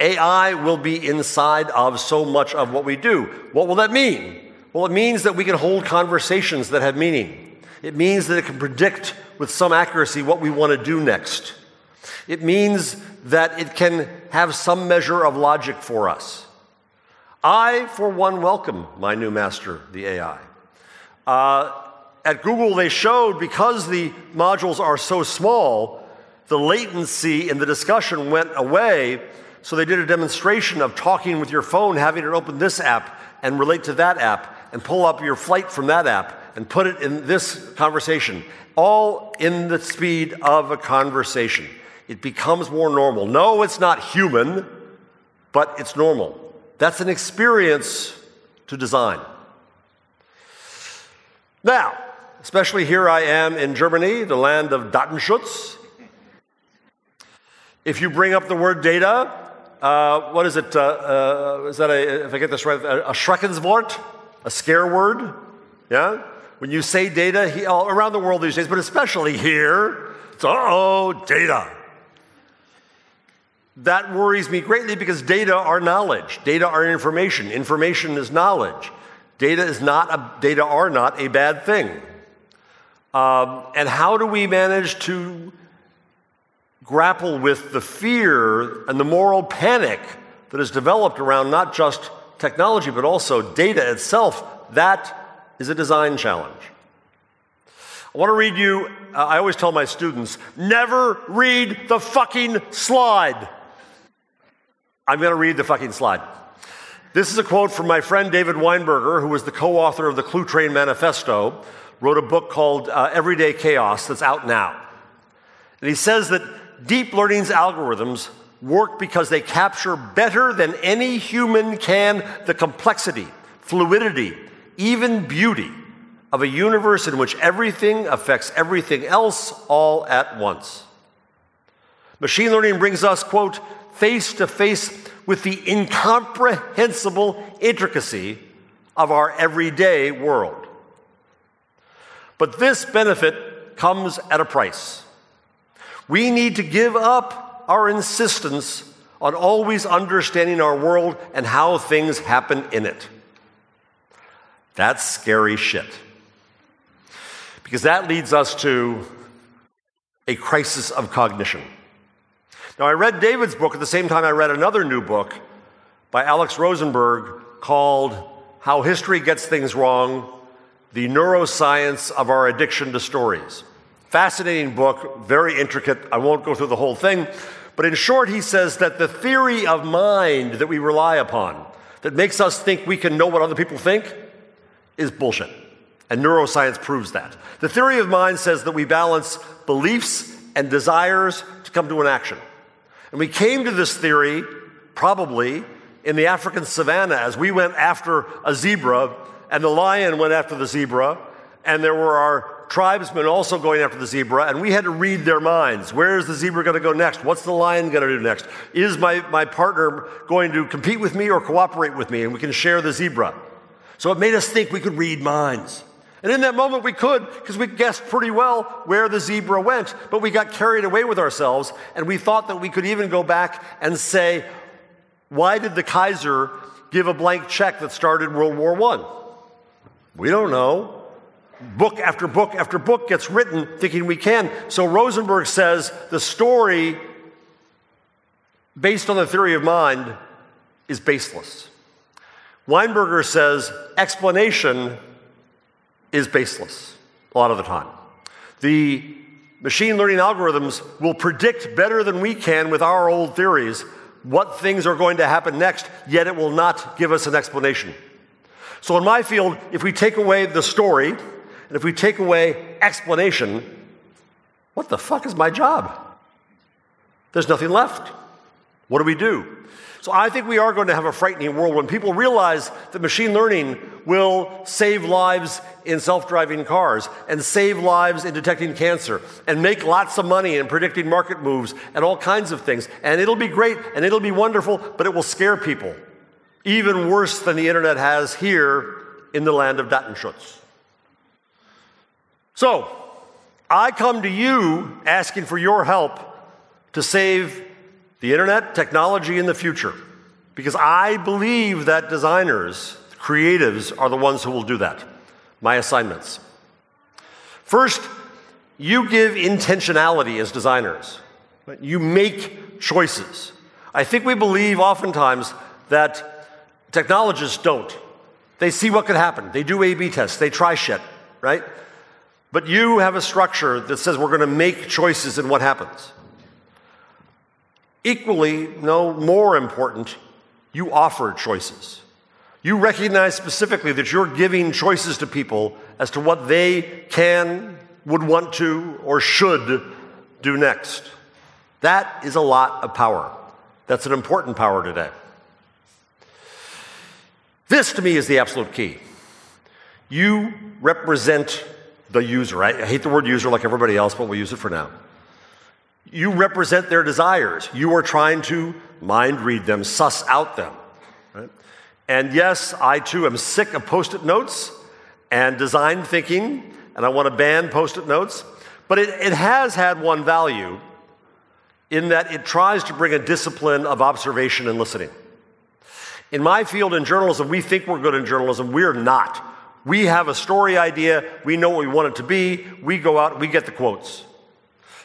AI 0.00 0.54
will 0.54 0.76
be 0.76 1.06
inside 1.06 1.70
of 1.70 2.00
so 2.00 2.24
much 2.24 2.52
of 2.52 2.72
what 2.72 2.84
we 2.84 2.96
do. 2.96 3.26
What 3.52 3.68
will 3.68 3.76
that 3.76 3.92
mean? 3.92 4.49
Well, 4.72 4.86
it 4.86 4.92
means 4.92 5.24
that 5.24 5.34
we 5.34 5.44
can 5.44 5.56
hold 5.56 5.84
conversations 5.84 6.70
that 6.70 6.82
have 6.82 6.96
meaning. 6.96 7.60
It 7.82 7.96
means 7.96 8.28
that 8.28 8.38
it 8.38 8.44
can 8.44 8.58
predict 8.58 9.14
with 9.38 9.50
some 9.50 9.72
accuracy 9.72 10.22
what 10.22 10.40
we 10.40 10.50
want 10.50 10.70
to 10.70 10.82
do 10.82 11.00
next. 11.00 11.54
It 12.28 12.42
means 12.42 12.96
that 13.24 13.58
it 13.58 13.74
can 13.74 14.08
have 14.30 14.54
some 14.54 14.86
measure 14.86 15.24
of 15.24 15.36
logic 15.36 15.76
for 15.76 16.08
us. 16.08 16.46
I, 17.42 17.86
for 17.86 18.10
one, 18.10 18.42
welcome 18.42 18.86
my 18.98 19.14
new 19.14 19.30
master, 19.30 19.80
the 19.92 20.06
AI. 20.06 20.38
Uh, 21.26 21.72
at 22.24 22.42
Google, 22.42 22.74
they 22.74 22.90
showed 22.90 23.40
because 23.40 23.88
the 23.88 24.10
modules 24.34 24.78
are 24.78 24.98
so 24.98 25.22
small, 25.22 26.06
the 26.48 26.58
latency 26.58 27.48
in 27.50 27.58
the 27.58 27.66
discussion 27.66 28.30
went 28.30 28.50
away. 28.54 29.20
So 29.62 29.74
they 29.74 29.84
did 29.84 29.98
a 29.98 30.06
demonstration 30.06 30.80
of 30.80 30.94
talking 30.94 31.40
with 31.40 31.50
your 31.50 31.62
phone, 31.62 31.96
having 31.96 32.24
it 32.24 32.28
open 32.28 32.58
this 32.58 32.78
app 32.78 33.18
and 33.42 33.58
relate 33.58 33.84
to 33.84 33.94
that 33.94 34.18
app 34.18 34.59
and 34.72 34.82
pull 34.82 35.04
up 35.04 35.20
your 35.20 35.36
flight 35.36 35.70
from 35.70 35.86
that 35.88 36.06
app 36.06 36.56
and 36.56 36.68
put 36.68 36.86
it 36.86 37.00
in 37.00 37.26
this 37.26 37.72
conversation, 37.74 38.44
all 38.76 39.34
in 39.38 39.68
the 39.68 39.78
speed 39.78 40.34
of 40.42 40.70
a 40.70 40.76
conversation. 40.76 41.66
It 42.08 42.20
becomes 42.20 42.70
more 42.70 42.90
normal. 42.90 43.26
No, 43.26 43.62
it's 43.62 43.78
not 43.78 44.02
human, 44.02 44.66
but 45.52 45.74
it's 45.78 45.96
normal. 45.96 46.54
That's 46.78 47.00
an 47.00 47.08
experience 47.08 48.14
to 48.66 48.76
design. 48.76 49.20
Now, 51.62 51.96
especially 52.42 52.84
here 52.84 53.08
I 53.08 53.20
am 53.20 53.56
in 53.56 53.74
Germany, 53.74 54.24
the 54.24 54.36
land 54.36 54.72
of 54.72 54.90
Datenschutz. 54.92 55.76
If 57.84 58.00
you 58.00 58.10
bring 58.10 58.34
up 58.34 58.48
the 58.48 58.56
word 58.56 58.82
data, 58.82 59.30
uh, 59.82 60.32
what 60.32 60.46
is 60.46 60.56
it? 60.56 60.74
Uh, 60.76 60.80
uh, 60.80 61.66
is 61.68 61.76
that 61.78 61.90
a, 61.90 62.26
if 62.26 62.34
I 62.34 62.38
get 62.38 62.50
this 62.50 62.66
right, 62.66 62.80
a, 62.80 63.10
a 63.10 63.12
Schreckenswort? 63.12 63.98
A 64.44 64.50
scare 64.50 64.86
word. 64.86 65.34
Yeah? 65.90 66.22
When 66.58 66.70
you 66.70 66.82
say 66.82 67.08
data 67.08 67.48
he, 67.48 67.64
around 67.64 68.12
the 68.12 68.18
world 68.18 68.42
these 68.42 68.54
days, 68.54 68.68
but 68.68 68.78
especially 68.78 69.36
here, 69.36 70.14
it's 70.32 70.44
uh 70.44 70.52
oh, 70.52 71.24
data. 71.26 71.70
That 73.78 74.14
worries 74.14 74.50
me 74.50 74.60
greatly 74.60 74.94
because 74.94 75.22
data 75.22 75.54
are 75.56 75.80
knowledge. 75.80 76.40
Data 76.44 76.66
are 76.66 76.86
information. 76.86 77.50
Information 77.50 78.18
is 78.18 78.30
knowledge. 78.30 78.90
Data 79.38 79.64
is 79.64 79.80
not 79.80 80.12
a, 80.12 80.40
data 80.40 80.62
are 80.62 80.90
not 80.90 81.18
a 81.18 81.28
bad 81.28 81.64
thing. 81.64 81.88
Um, 83.14 83.64
and 83.74 83.88
how 83.88 84.18
do 84.18 84.26
we 84.26 84.46
manage 84.46 84.98
to 85.00 85.52
grapple 86.84 87.38
with 87.38 87.72
the 87.72 87.80
fear 87.80 88.84
and 88.86 89.00
the 89.00 89.04
moral 89.04 89.42
panic 89.42 90.00
that 90.50 90.58
has 90.58 90.70
developed 90.70 91.18
around 91.18 91.50
not 91.50 91.74
just 91.74 92.10
technology, 92.40 92.90
but 92.90 93.04
also 93.04 93.42
data 93.54 93.90
itself, 93.90 94.42
that 94.72 95.52
is 95.58 95.68
a 95.68 95.74
design 95.74 96.16
challenge. 96.16 96.60
I 98.12 98.18
want 98.18 98.30
to 98.30 98.34
read 98.34 98.56
you, 98.56 98.88
uh, 99.14 99.24
I 99.24 99.38
always 99.38 99.54
tell 99.54 99.70
my 99.70 99.84
students, 99.84 100.36
never 100.56 101.22
read 101.28 101.86
the 101.88 102.00
fucking 102.00 102.60
slide. 102.72 103.48
I'm 105.06 105.20
going 105.20 105.30
to 105.30 105.36
read 105.36 105.56
the 105.56 105.64
fucking 105.64 105.92
slide. 105.92 106.20
This 107.12 107.30
is 107.30 107.38
a 107.38 107.44
quote 107.44 107.70
from 107.70 107.86
my 107.86 108.00
friend 108.00 108.32
David 108.32 108.56
Weinberger, 108.56 109.20
who 109.20 109.28
was 109.28 109.44
the 109.44 109.52
co 109.52 109.76
author 109.76 110.06
of 110.08 110.16
the 110.16 110.22
Cluetrain 110.22 110.72
Manifesto, 110.72 111.64
wrote 112.00 112.18
a 112.18 112.22
book 112.22 112.50
called 112.50 112.88
uh, 112.88 113.10
Everyday 113.12 113.52
Chaos 113.52 114.06
that's 114.06 114.22
out 114.22 114.46
now. 114.46 114.80
And 115.80 115.88
he 115.88 115.94
says 115.94 116.30
that 116.30 116.42
deep 116.86 117.12
learning's 117.12 117.50
algorithms 117.50 118.28
work 118.62 118.98
because 118.98 119.28
they 119.28 119.40
capture 119.40 119.96
better 119.96 120.52
than 120.52 120.74
any 120.82 121.18
human 121.18 121.76
can 121.76 122.24
the 122.46 122.54
complexity, 122.54 123.26
fluidity, 123.60 124.36
even 124.76 125.26
beauty 125.26 125.70
of 126.32 126.42
a 126.42 126.46
universe 126.48 127.06
in 127.06 127.18
which 127.18 127.36
everything 127.36 128.06
affects 128.06 128.52
everything 128.54 129.04
else 129.04 129.52
all 129.68 130.06
at 130.06 130.38
once. 130.38 130.84
Machine 132.20 132.50
learning 132.50 132.78
brings 132.78 133.02
us, 133.02 133.24
quote, 133.24 133.60
face 133.94 134.34
to 134.34 134.46
face 134.46 135.06
with 135.26 135.42
the 135.42 135.60
incomprehensible 135.70 137.42
intricacy 137.60 138.38
of 138.96 139.10
our 139.10 139.32
everyday 139.38 140.10
world. 140.10 140.66
But 142.38 142.58
this 142.58 142.84
benefit 142.84 143.76
comes 143.76 144.18
at 144.30 144.40
a 144.40 144.44
price. 144.44 145.02
We 146.08 146.30
need 146.30 146.56
to 146.56 146.62
give 146.62 146.96
up 146.96 147.49
our 147.70 147.88
insistence 147.88 148.82
on 149.22 149.32
always 149.32 149.86
understanding 149.86 150.60
our 150.60 150.76
world 150.76 151.16
and 151.32 151.46
how 151.46 151.78
things 151.78 152.18
happen 152.18 152.64
in 152.72 152.84
it. 152.84 153.08
That's 154.74 155.08
scary 155.08 155.56
shit. 155.56 155.86
Because 157.62 157.82
that 157.82 158.08
leads 158.08 158.32
us 158.32 158.56
to 158.62 159.06
a 160.26 160.34
crisis 160.34 160.90
of 160.90 161.12
cognition. 161.12 161.62
Now, 162.76 162.86
I 162.86 162.92
read 162.92 163.20
David's 163.20 163.54
book 163.54 163.74
at 163.74 163.78
the 163.80 163.86
same 163.86 164.08
time 164.08 164.24
I 164.24 164.30
read 164.30 164.50
another 164.50 164.82
new 164.84 165.00
book 165.00 165.32
by 166.10 166.24
Alex 166.24 166.58
Rosenberg 166.58 167.40
called 167.60 168.16
How 168.58 168.82
History 168.82 169.20
Gets 169.20 169.46
Things 169.46 169.76
Wrong 169.76 170.28
The 170.92 171.06
Neuroscience 171.06 172.10
of 172.10 172.30
Our 172.30 172.48
Addiction 172.48 172.90
to 172.94 172.98
Stories. 172.98 173.62
Fascinating 174.08 174.74
book, 174.74 175.20
very 175.20 175.60
intricate. 175.60 175.98
I 176.10 176.18
won't 176.18 176.44
go 176.44 176.52
through 176.56 176.66
the 176.66 176.74
whole 176.74 176.96
thing, 176.96 177.28
but 177.80 177.86
in 177.86 177.94
short, 177.94 178.28
he 178.28 178.42
says 178.42 178.76
that 178.76 178.98
the 178.98 179.08
theory 179.08 179.66
of 179.66 179.86
mind 179.86 180.56
that 180.56 180.66
we 180.66 180.78
rely 180.78 181.16
upon, 181.16 181.64
that 182.02 182.12
makes 182.12 182.38
us 182.38 182.62
think 182.62 182.86
we 182.86 182.98
can 182.98 183.16
know 183.16 183.26
what 183.26 183.40
other 183.40 183.54
people 183.54 183.78
think, 183.78 184.14
is 184.98 185.10
bullshit. 185.10 185.48
And 186.10 186.22
neuroscience 186.22 186.78
proves 186.78 187.12
that. 187.12 187.34
The 187.60 187.70
theory 187.70 187.98
of 187.98 188.06
mind 188.06 188.38
says 188.38 188.64
that 188.64 188.72
we 188.72 188.84
balance 188.84 189.38
beliefs 189.64 190.30
and 190.54 190.68
desires 190.68 191.42
to 191.64 191.70
come 191.70 191.88
to 191.88 192.02
an 192.02 192.06
action. 192.06 192.36
And 193.12 193.18
we 193.18 193.28
came 193.28 193.64
to 193.64 193.70
this 193.70 193.96
theory 193.96 194.44
probably 194.94 195.64
in 196.04 196.16
the 196.16 196.26
African 196.26 196.66
savannah 196.66 197.16
as 197.16 197.38
we 197.38 197.50
went 197.50 197.72
after 197.76 198.26
a 198.44 198.54
zebra, 198.54 199.16
and 199.50 199.64
the 199.64 199.70
lion 199.70 200.18
went 200.18 200.34
after 200.34 200.54
the 200.54 200.66
zebra, 200.66 201.16
and 201.64 201.82
there 201.82 201.94
were 201.94 202.18
our 202.18 202.59
tribesmen 202.70 203.26
also 203.26 203.58
going 203.58 203.82
after 203.82 203.98
the 203.98 204.06
zebra, 204.06 204.46
and 204.46 204.60
we 204.60 204.70
had 204.70 204.84
to 204.84 204.90
read 204.90 205.24
their 205.24 205.40
minds. 205.40 205.92
Where 205.92 206.16
is 206.16 206.26
the 206.26 206.34
zebra 206.34 206.62
going 206.62 206.74
to 206.74 206.80
go 206.80 206.92
next? 206.92 207.24
What's 207.24 207.42
the 207.42 207.52
lion 207.52 207.90
going 207.90 208.08
to 208.08 208.16
do 208.16 208.22
next? 208.22 208.46
Is 208.72 208.96
my, 208.96 209.28
my 209.28 209.44
partner 209.44 210.08
going 210.28 210.52
to 210.52 210.64
compete 210.66 211.00
with 211.00 211.16
me 211.16 211.28
or 211.30 211.40
cooperate 211.40 211.96
with 211.96 212.10
me? 212.10 212.22
And 212.22 212.32
we 212.32 212.38
can 212.38 212.52
share 212.52 212.80
the 212.80 212.92
zebra. 212.92 213.34
So 213.98 214.12
it 214.12 214.18
made 214.18 214.34
us 214.34 214.48
think 214.48 214.70
we 214.70 214.78
could 214.78 214.96
read 214.96 215.20
minds. 215.20 215.82
And 216.22 216.30
in 216.30 216.42
that 216.42 216.54
moment, 216.54 216.84
we 216.84 216.92
could, 216.92 217.26
because 217.26 217.58
we 217.58 217.66
guessed 217.66 218.04
pretty 218.04 218.30
well 218.30 218.62
where 218.86 219.08
the 219.08 219.18
zebra 219.18 219.60
went, 219.60 219.94
but 220.12 220.22
we 220.22 220.30
got 220.30 220.52
carried 220.52 220.84
away 220.84 221.02
with 221.02 221.18
ourselves, 221.18 221.72
and 221.96 222.06
we 222.06 222.18
thought 222.18 222.46
that 222.48 222.60
we 222.60 222.68
could 222.68 222.86
even 222.86 223.08
go 223.08 223.24
back 223.24 223.64
and 223.80 223.98
say, 223.98 224.44
why 225.28 225.58
did 225.58 225.74
the 225.74 225.82
Kaiser 225.82 226.50
give 226.92 227.08
a 227.08 227.14
blank 227.14 227.48
check 227.48 227.80
that 227.80 227.90
started 227.90 228.32
World 228.32 228.56
War 228.56 228.80
I? 228.80 229.04
We 230.14 230.28
don't 230.28 230.50
know 230.50 230.99
book 231.76 231.98
after 231.98 232.26
book 232.26 232.54
after 232.54 232.78
book 232.78 233.08
gets 233.08 233.30
written 233.30 233.68
thinking 233.78 234.06
we 234.06 234.16
can. 234.16 234.50
So 234.68 234.84
Rosenberg 234.86 235.46
says 235.46 235.92
the 236.10 236.20
story 236.20 236.96
based 238.78 239.10
on 239.10 239.16
the 239.16 239.26
theory 239.26 239.54
of 239.54 239.62
mind 239.62 240.14
is 240.88 241.00
baseless. 241.00 241.68
Weinberger 242.66 243.24
says 243.24 243.72
explanation 243.96 244.96
is 246.12 246.28
baseless 246.28 246.96
a 247.34 247.38
lot 247.38 247.50
of 247.50 247.56
the 247.56 247.62
time. 247.62 247.86
The 248.60 249.16
Machine 249.62 249.98
learning 249.98 250.16
algorithms 250.16 250.82
will 251.00 251.12
predict 251.12 251.76
better 251.76 252.02
than 252.02 252.22
we 252.22 252.34
can 252.34 252.70
with 252.70 252.80
our 252.80 253.10
old 253.10 253.36
theories 253.36 253.82
what 254.22 254.58
things 254.58 254.86
are 254.86 254.94
going 254.94 255.18
to 255.18 255.26
happen 255.26 255.58
next, 255.58 255.86
yet 256.08 256.26
it 256.26 256.34
will 256.34 256.50
not 256.50 256.96
give 256.96 257.12
us 257.12 257.26
an 257.26 257.34
explanation. 257.34 257.92
So, 258.80 258.96
in 258.96 259.04
my 259.04 259.22
field, 259.22 259.58
if 259.70 259.82
we 259.82 259.92
take 259.92 260.16
away 260.16 260.46
the 260.46 260.62
story 260.62 261.14
and 261.70 261.76
if 261.76 261.84
we 261.84 261.92
take 261.92 262.18
away 262.18 262.76
explanation, 262.82 263.62
what 264.74 264.88
the 264.88 264.98
fuck 264.98 265.24
is 265.24 265.36
my 265.36 265.50
job? 265.50 265.88
There's 267.30 267.48
nothing 267.48 267.70
left. 267.70 268.08
What 268.88 268.98
do 268.98 269.04
we 269.04 269.14
do? 269.14 269.46
So 270.00 270.10
I 270.10 270.30
think 270.30 270.48
we 270.48 270.58
are 270.58 270.72
going 270.72 270.88
to 270.88 270.96
have 270.96 271.04
a 271.04 271.12
frightening 271.12 271.54
world 271.54 271.76
when 271.76 271.86
people 271.86 272.12
realize 272.12 272.72
that 272.90 273.00
machine 273.00 273.34
learning 273.34 273.78
will 274.04 274.50
save 274.64 275.04
lives 275.04 275.60
in 275.84 276.00
self 276.00 276.26
driving 276.26 276.64
cars 276.64 277.08
and 277.28 277.40
save 277.40 277.78
lives 277.78 278.24
in 278.24 278.34
detecting 278.34 278.74
cancer 278.74 279.22
and 279.46 279.62
make 279.62 279.84
lots 279.84 280.18
of 280.18 280.24
money 280.24 280.56
in 280.56 280.66
predicting 280.66 281.08
market 281.08 281.40
moves 281.40 281.72
and 281.94 282.04
all 282.04 282.16
kinds 282.16 282.50
of 282.50 282.62
things. 282.62 282.88
And 283.04 283.20
it'll 283.20 283.36
be 283.36 283.46
great 283.46 283.78
and 283.94 284.04
it'll 284.04 284.18
be 284.18 284.32
wonderful, 284.32 284.78
but 284.78 285.06
it 285.06 285.14
will 285.14 285.22
scare 285.22 285.56
people. 285.56 285.94
Even 286.64 287.08
worse 287.08 287.38
than 287.38 287.54
the 287.54 287.68
internet 287.68 287.96
has 287.96 288.34
here 288.34 288.96
in 289.32 289.44
the 289.44 289.52
land 289.52 289.78
of 289.78 289.86
Datenschutz. 289.86 290.59
So, 292.60 292.94
I 293.70 293.90
come 293.90 294.20
to 294.20 294.28
you 294.28 295.00
asking 295.06 295.46
for 295.46 295.56
your 295.56 295.82
help 295.82 296.20
to 296.92 297.02
save 297.02 297.64
the 298.20 298.32
internet, 298.32 298.74
technology 298.74 299.38
in 299.38 299.46
the 299.46 299.54
future. 299.54 299.94
Because 300.54 300.76
I 300.76 301.16
believe 301.16 301.86
that 301.86 302.10
designers, 302.10 302.98
creatives, 303.18 303.98
are 303.98 304.10
the 304.10 304.18
ones 304.18 304.42
who 304.42 304.50
will 304.50 304.64
do 304.64 304.76
that. 304.76 305.02
My 305.62 305.76
assignments. 305.76 306.38
First, 307.64 308.02
you 308.76 309.08
give 309.08 309.36
intentionality 309.36 310.38
as 310.38 310.52
designers. 310.52 311.18
You 311.80 311.98
make 311.98 312.78
choices. 312.78 313.52
I 313.94 314.04
think 314.04 314.26
we 314.26 314.34
believe 314.34 314.78
oftentimes 314.80 315.54
that 315.88 316.46
technologists 316.92 317.56
don't. 317.56 317.96
They 318.58 318.70
see 318.70 318.90
what 318.90 319.06
could 319.06 319.16
happen. 319.16 319.50
They 319.50 319.62
do 319.62 319.82
A 319.82 319.94
B 319.94 320.10
tests. 320.10 320.36
They 320.36 320.50
try 320.50 320.74
shit, 320.74 321.00
right? 321.40 321.62
But 322.52 322.66
you 322.66 322.98
have 322.98 323.14
a 323.14 323.20
structure 323.20 323.80
that 323.80 323.98
says 323.98 324.18
we're 324.18 324.28
going 324.28 324.40
to 324.40 324.46
make 324.46 324.88
choices 324.88 325.38
in 325.38 325.48
what 325.48 325.60
happens. 325.60 326.12
Equally, 328.02 328.66
no 328.66 329.12
more 329.12 329.56
important, 329.56 330.16
you 330.72 330.92
offer 330.92 331.32
choices. 331.32 332.00
You 332.62 332.76
recognize 332.76 333.34
specifically 333.34 333.92
that 333.92 334.12
you're 334.12 334.26
giving 334.26 334.72
choices 334.72 335.18
to 335.18 335.26
people 335.26 335.76
as 335.98 336.10
to 336.12 336.20
what 336.20 336.48
they 336.48 337.04
can, 337.10 337.78
would 338.04 338.22
want 338.22 338.54
to, 338.54 339.00
or 339.04 339.20
should 339.20 339.82
do 340.42 340.56
next. 340.56 341.04
That 341.80 342.24
is 342.24 342.34
a 342.34 342.40
lot 342.40 342.82
of 342.84 342.94
power. 342.94 343.34
That's 343.86 344.06
an 344.06 344.12
important 344.12 344.56
power 344.56 344.82
today. 344.82 345.10
This, 347.68 347.92
to 347.94 348.02
me, 348.02 348.16
is 348.16 348.26
the 348.26 348.38
absolute 348.38 348.72
key. 348.72 348.98
You 350.08 350.52
represent 350.80 351.64
the 352.10 352.22
user. 352.22 352.62
I 352.62 352.84
hate 352.84 353.02
the 353.02 353.08
word 353.08 353.26
user 353.26 353.48
like 353.48 353.64
everybody 353.64 353.96
else, 353.96 354.14
but 354.14 354.28
we'll 354.28 354.38
use 354.38 354.52
it 354.52 354.56
for 354.56 354.70
now. 354.70 354.90
You 356.10 356.32
represent 356.32 356.90
their 356.90 357.02
desires. 357.02 357.68
You 357.72 357.94
are 357.94 358.02
trying 358.02 358.42
to 358.42 358.74
mind 359.00 359.40
read 359.40 359.64
them, 359.64 359.84
suss 359.84 360.26
out 360.26 360.56
them. 360.56 360.72
Right? 361.34 361.50
And 362.08 362.34
yes, 362.34 362.74
I 362.74 362.98
too 362.98 363.26
am 363.26 363.36
sick 363.36 363.74
of 363.74 363.86
post 363.86 364.14
it 364.14 364.24
notes 364.24 364.72
and 365.30 365.56
design 365.56 366.02
thinking, 366.02 366.74
and 366.96 367.06
I 367.06 367.08
want 367.10 367.26
to 367.26 367.34
ban 367.34 367.68
post 367.68 367.96
it 367.96 368.06
notes. 368.06 368.44
But 368.88 368.98
it, 368.98 369.08
it 369.08 369.32
has 369.32 369.74
had 369.74 370.02
one 370.02 370.24
value 370.24 370.80
in 371.90 372.08
that 372.08 372.32
it 372.32 372.44
tries 372.44 372.84
to 372.84 372.92
bring 372.92 373.12
a 373.14 373.18
discipline 373.18 373.86
of 373.86 374.02
observation 374.02 374.68
and 374.68 374.78
listening. 374.78 375.10
In 376.32 376.42
my 376.42 376.64
field 376.64 376.94
in 376.94 377.04
journalism, 377.04 377.48
we 377.48 377.60
think 377.60 377.86
we're 377.86 378.00
good 378.00 378.14
in 378.14 378.26
journalism. 378.26 378.72
We're 378.72 378.92
not. 378.92 379.44
We 379.84 380.06
have 380.06 380.28
a 380.28 380.34
story 380.34 380.76
idea, 380.76 381.24
we 381.44 381.56
know 381.56 381.70
what 381.70 381.80
we 381.80 381.86
want 381.86 382.08
it 382.08 382.16
to 382.16 382.22
be, 382.22 382.66
we 382.82 382.98
go 382.98 383.18
out, 383.18 383.40
we 383.40 383.46
get 383.46 383.66
the 383.66 383.72
quotes. 383.72 384.24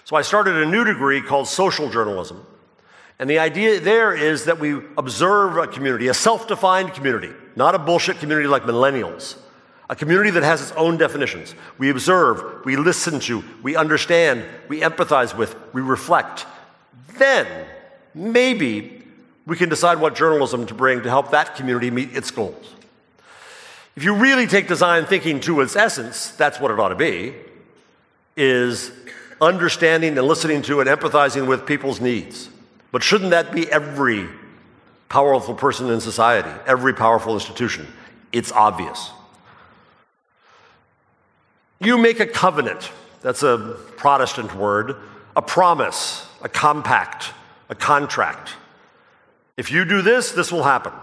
So 0.03 0.15
I 0.15 0.21
started 0.21 0.57
a 0.57 0.65
new 0.65 0.83
degree 0.83 1.21
called 1.21 1.47
social 1.47 1.89
journalism. 1.89 2.45
And 3.17 3.29
the 3.29 3.39
idea 3.39 3.79
there 3.79 4.13
is 4.13 4.45
that 4.45 4.59
we 4.59 4.73
observe 4.97 5.57
a 5.57 5.67
community, 5.67 6.09
a 6.09 6.13
self 6.13 6.47
defined 6.47 6.93
community, 6.93 7.31
not 7.55 7.73
a 7.73 7.79
bullshit 7.79 8.19
community 8.19 8.47
like 8.47 8.63
millennials, 8.63 9.37
a 9.89 9.95
community 9.95 10.31
that 10.31 10.43
has 10.43 10.61
its 10.61 10.71
own 10.73 10.97
definitions. 10.97 11.55
We 11.77 11.89
observe, 11.89 12.65
we 12.65 12.75
listen 12.75 13.19
to, 13.21 13.43
we 13.63 13.75
understand, 13.75 14.43
we 14.67 14.81
empathize 14.81 15.35
with, 15.35 15.55
we 15.73 15.81
reflect. 15.81 16.45
Then, 17.17 17.47
maybe, 18.13 19.03
we 19.45 19.55
can 19.55 19.69
decide 19.69 19.99
what 19.99 20.15
journalism 20.15 20.65
to 20.65 20.73
bring 20.73 21.03
to 21.03 21.09
help 21.09 21.31
that 21.31 21.55
community 21.55 21.91
meet 21.91 22.15
its 22.15 22.31
goals. 22.31 22.73
If 23.95 24.03
you 24.03 24.13
really 24.13 24.45
take 24.45 24.67
design 24.67 25.05
thinking 25.05 25.39
to 25.41 25.61
its 25.61 25.75
essence, 25.75 26.31
that's 26.31 26.59
what 26.59 26.71
it 26.71 26.79
ought 26.79 26.89
to 26.89 26.95
be, 26.95 27.33
is 28.35 28.91
understanding 29.41 30.17
and 30.17 30.27
listening 30.27 30.61
to 30.63 30.81
and 30.81 30.89
empathizing 30.89 31.47
with 31.47 31.65
people's 31.65 32.01
needs. 32.01 32.49
But 32.91 33.03
shouldn't 33.03 33.31
that 33.31 33.51
be 33.51 33.69
every 33.71 34.27
powerful 35.07 35.55
person 35.55 35.89
in 35.89 36.01
society, 36.01 36.51
every 36.65 36.93
powerful 36.93 37.33
institution? 37.33 37.87
It's 38.33 38.51
obvious. 38.51 39.11
You 41.79 41.97
make 41.97 42.19
a 42.19 42.25
covenant, 42.25 42.91
that's 43.21 43.43
a 43.43 43.77
Protestant 43.97 44.55
word, 44.55 44.95
a 45.35 45.41
promise, 45.41 46.25
a 46.41 46.49
compact, 46.49 47.31
a 47.69 47.75
contract. 47.75 48.53
If 49.57 49.71
you 49.71 49.85
do 49.85 50.01
this, 50.01 50.31
this 50.31 50.51
will 50.51 50.63
happen. 50.63 50.93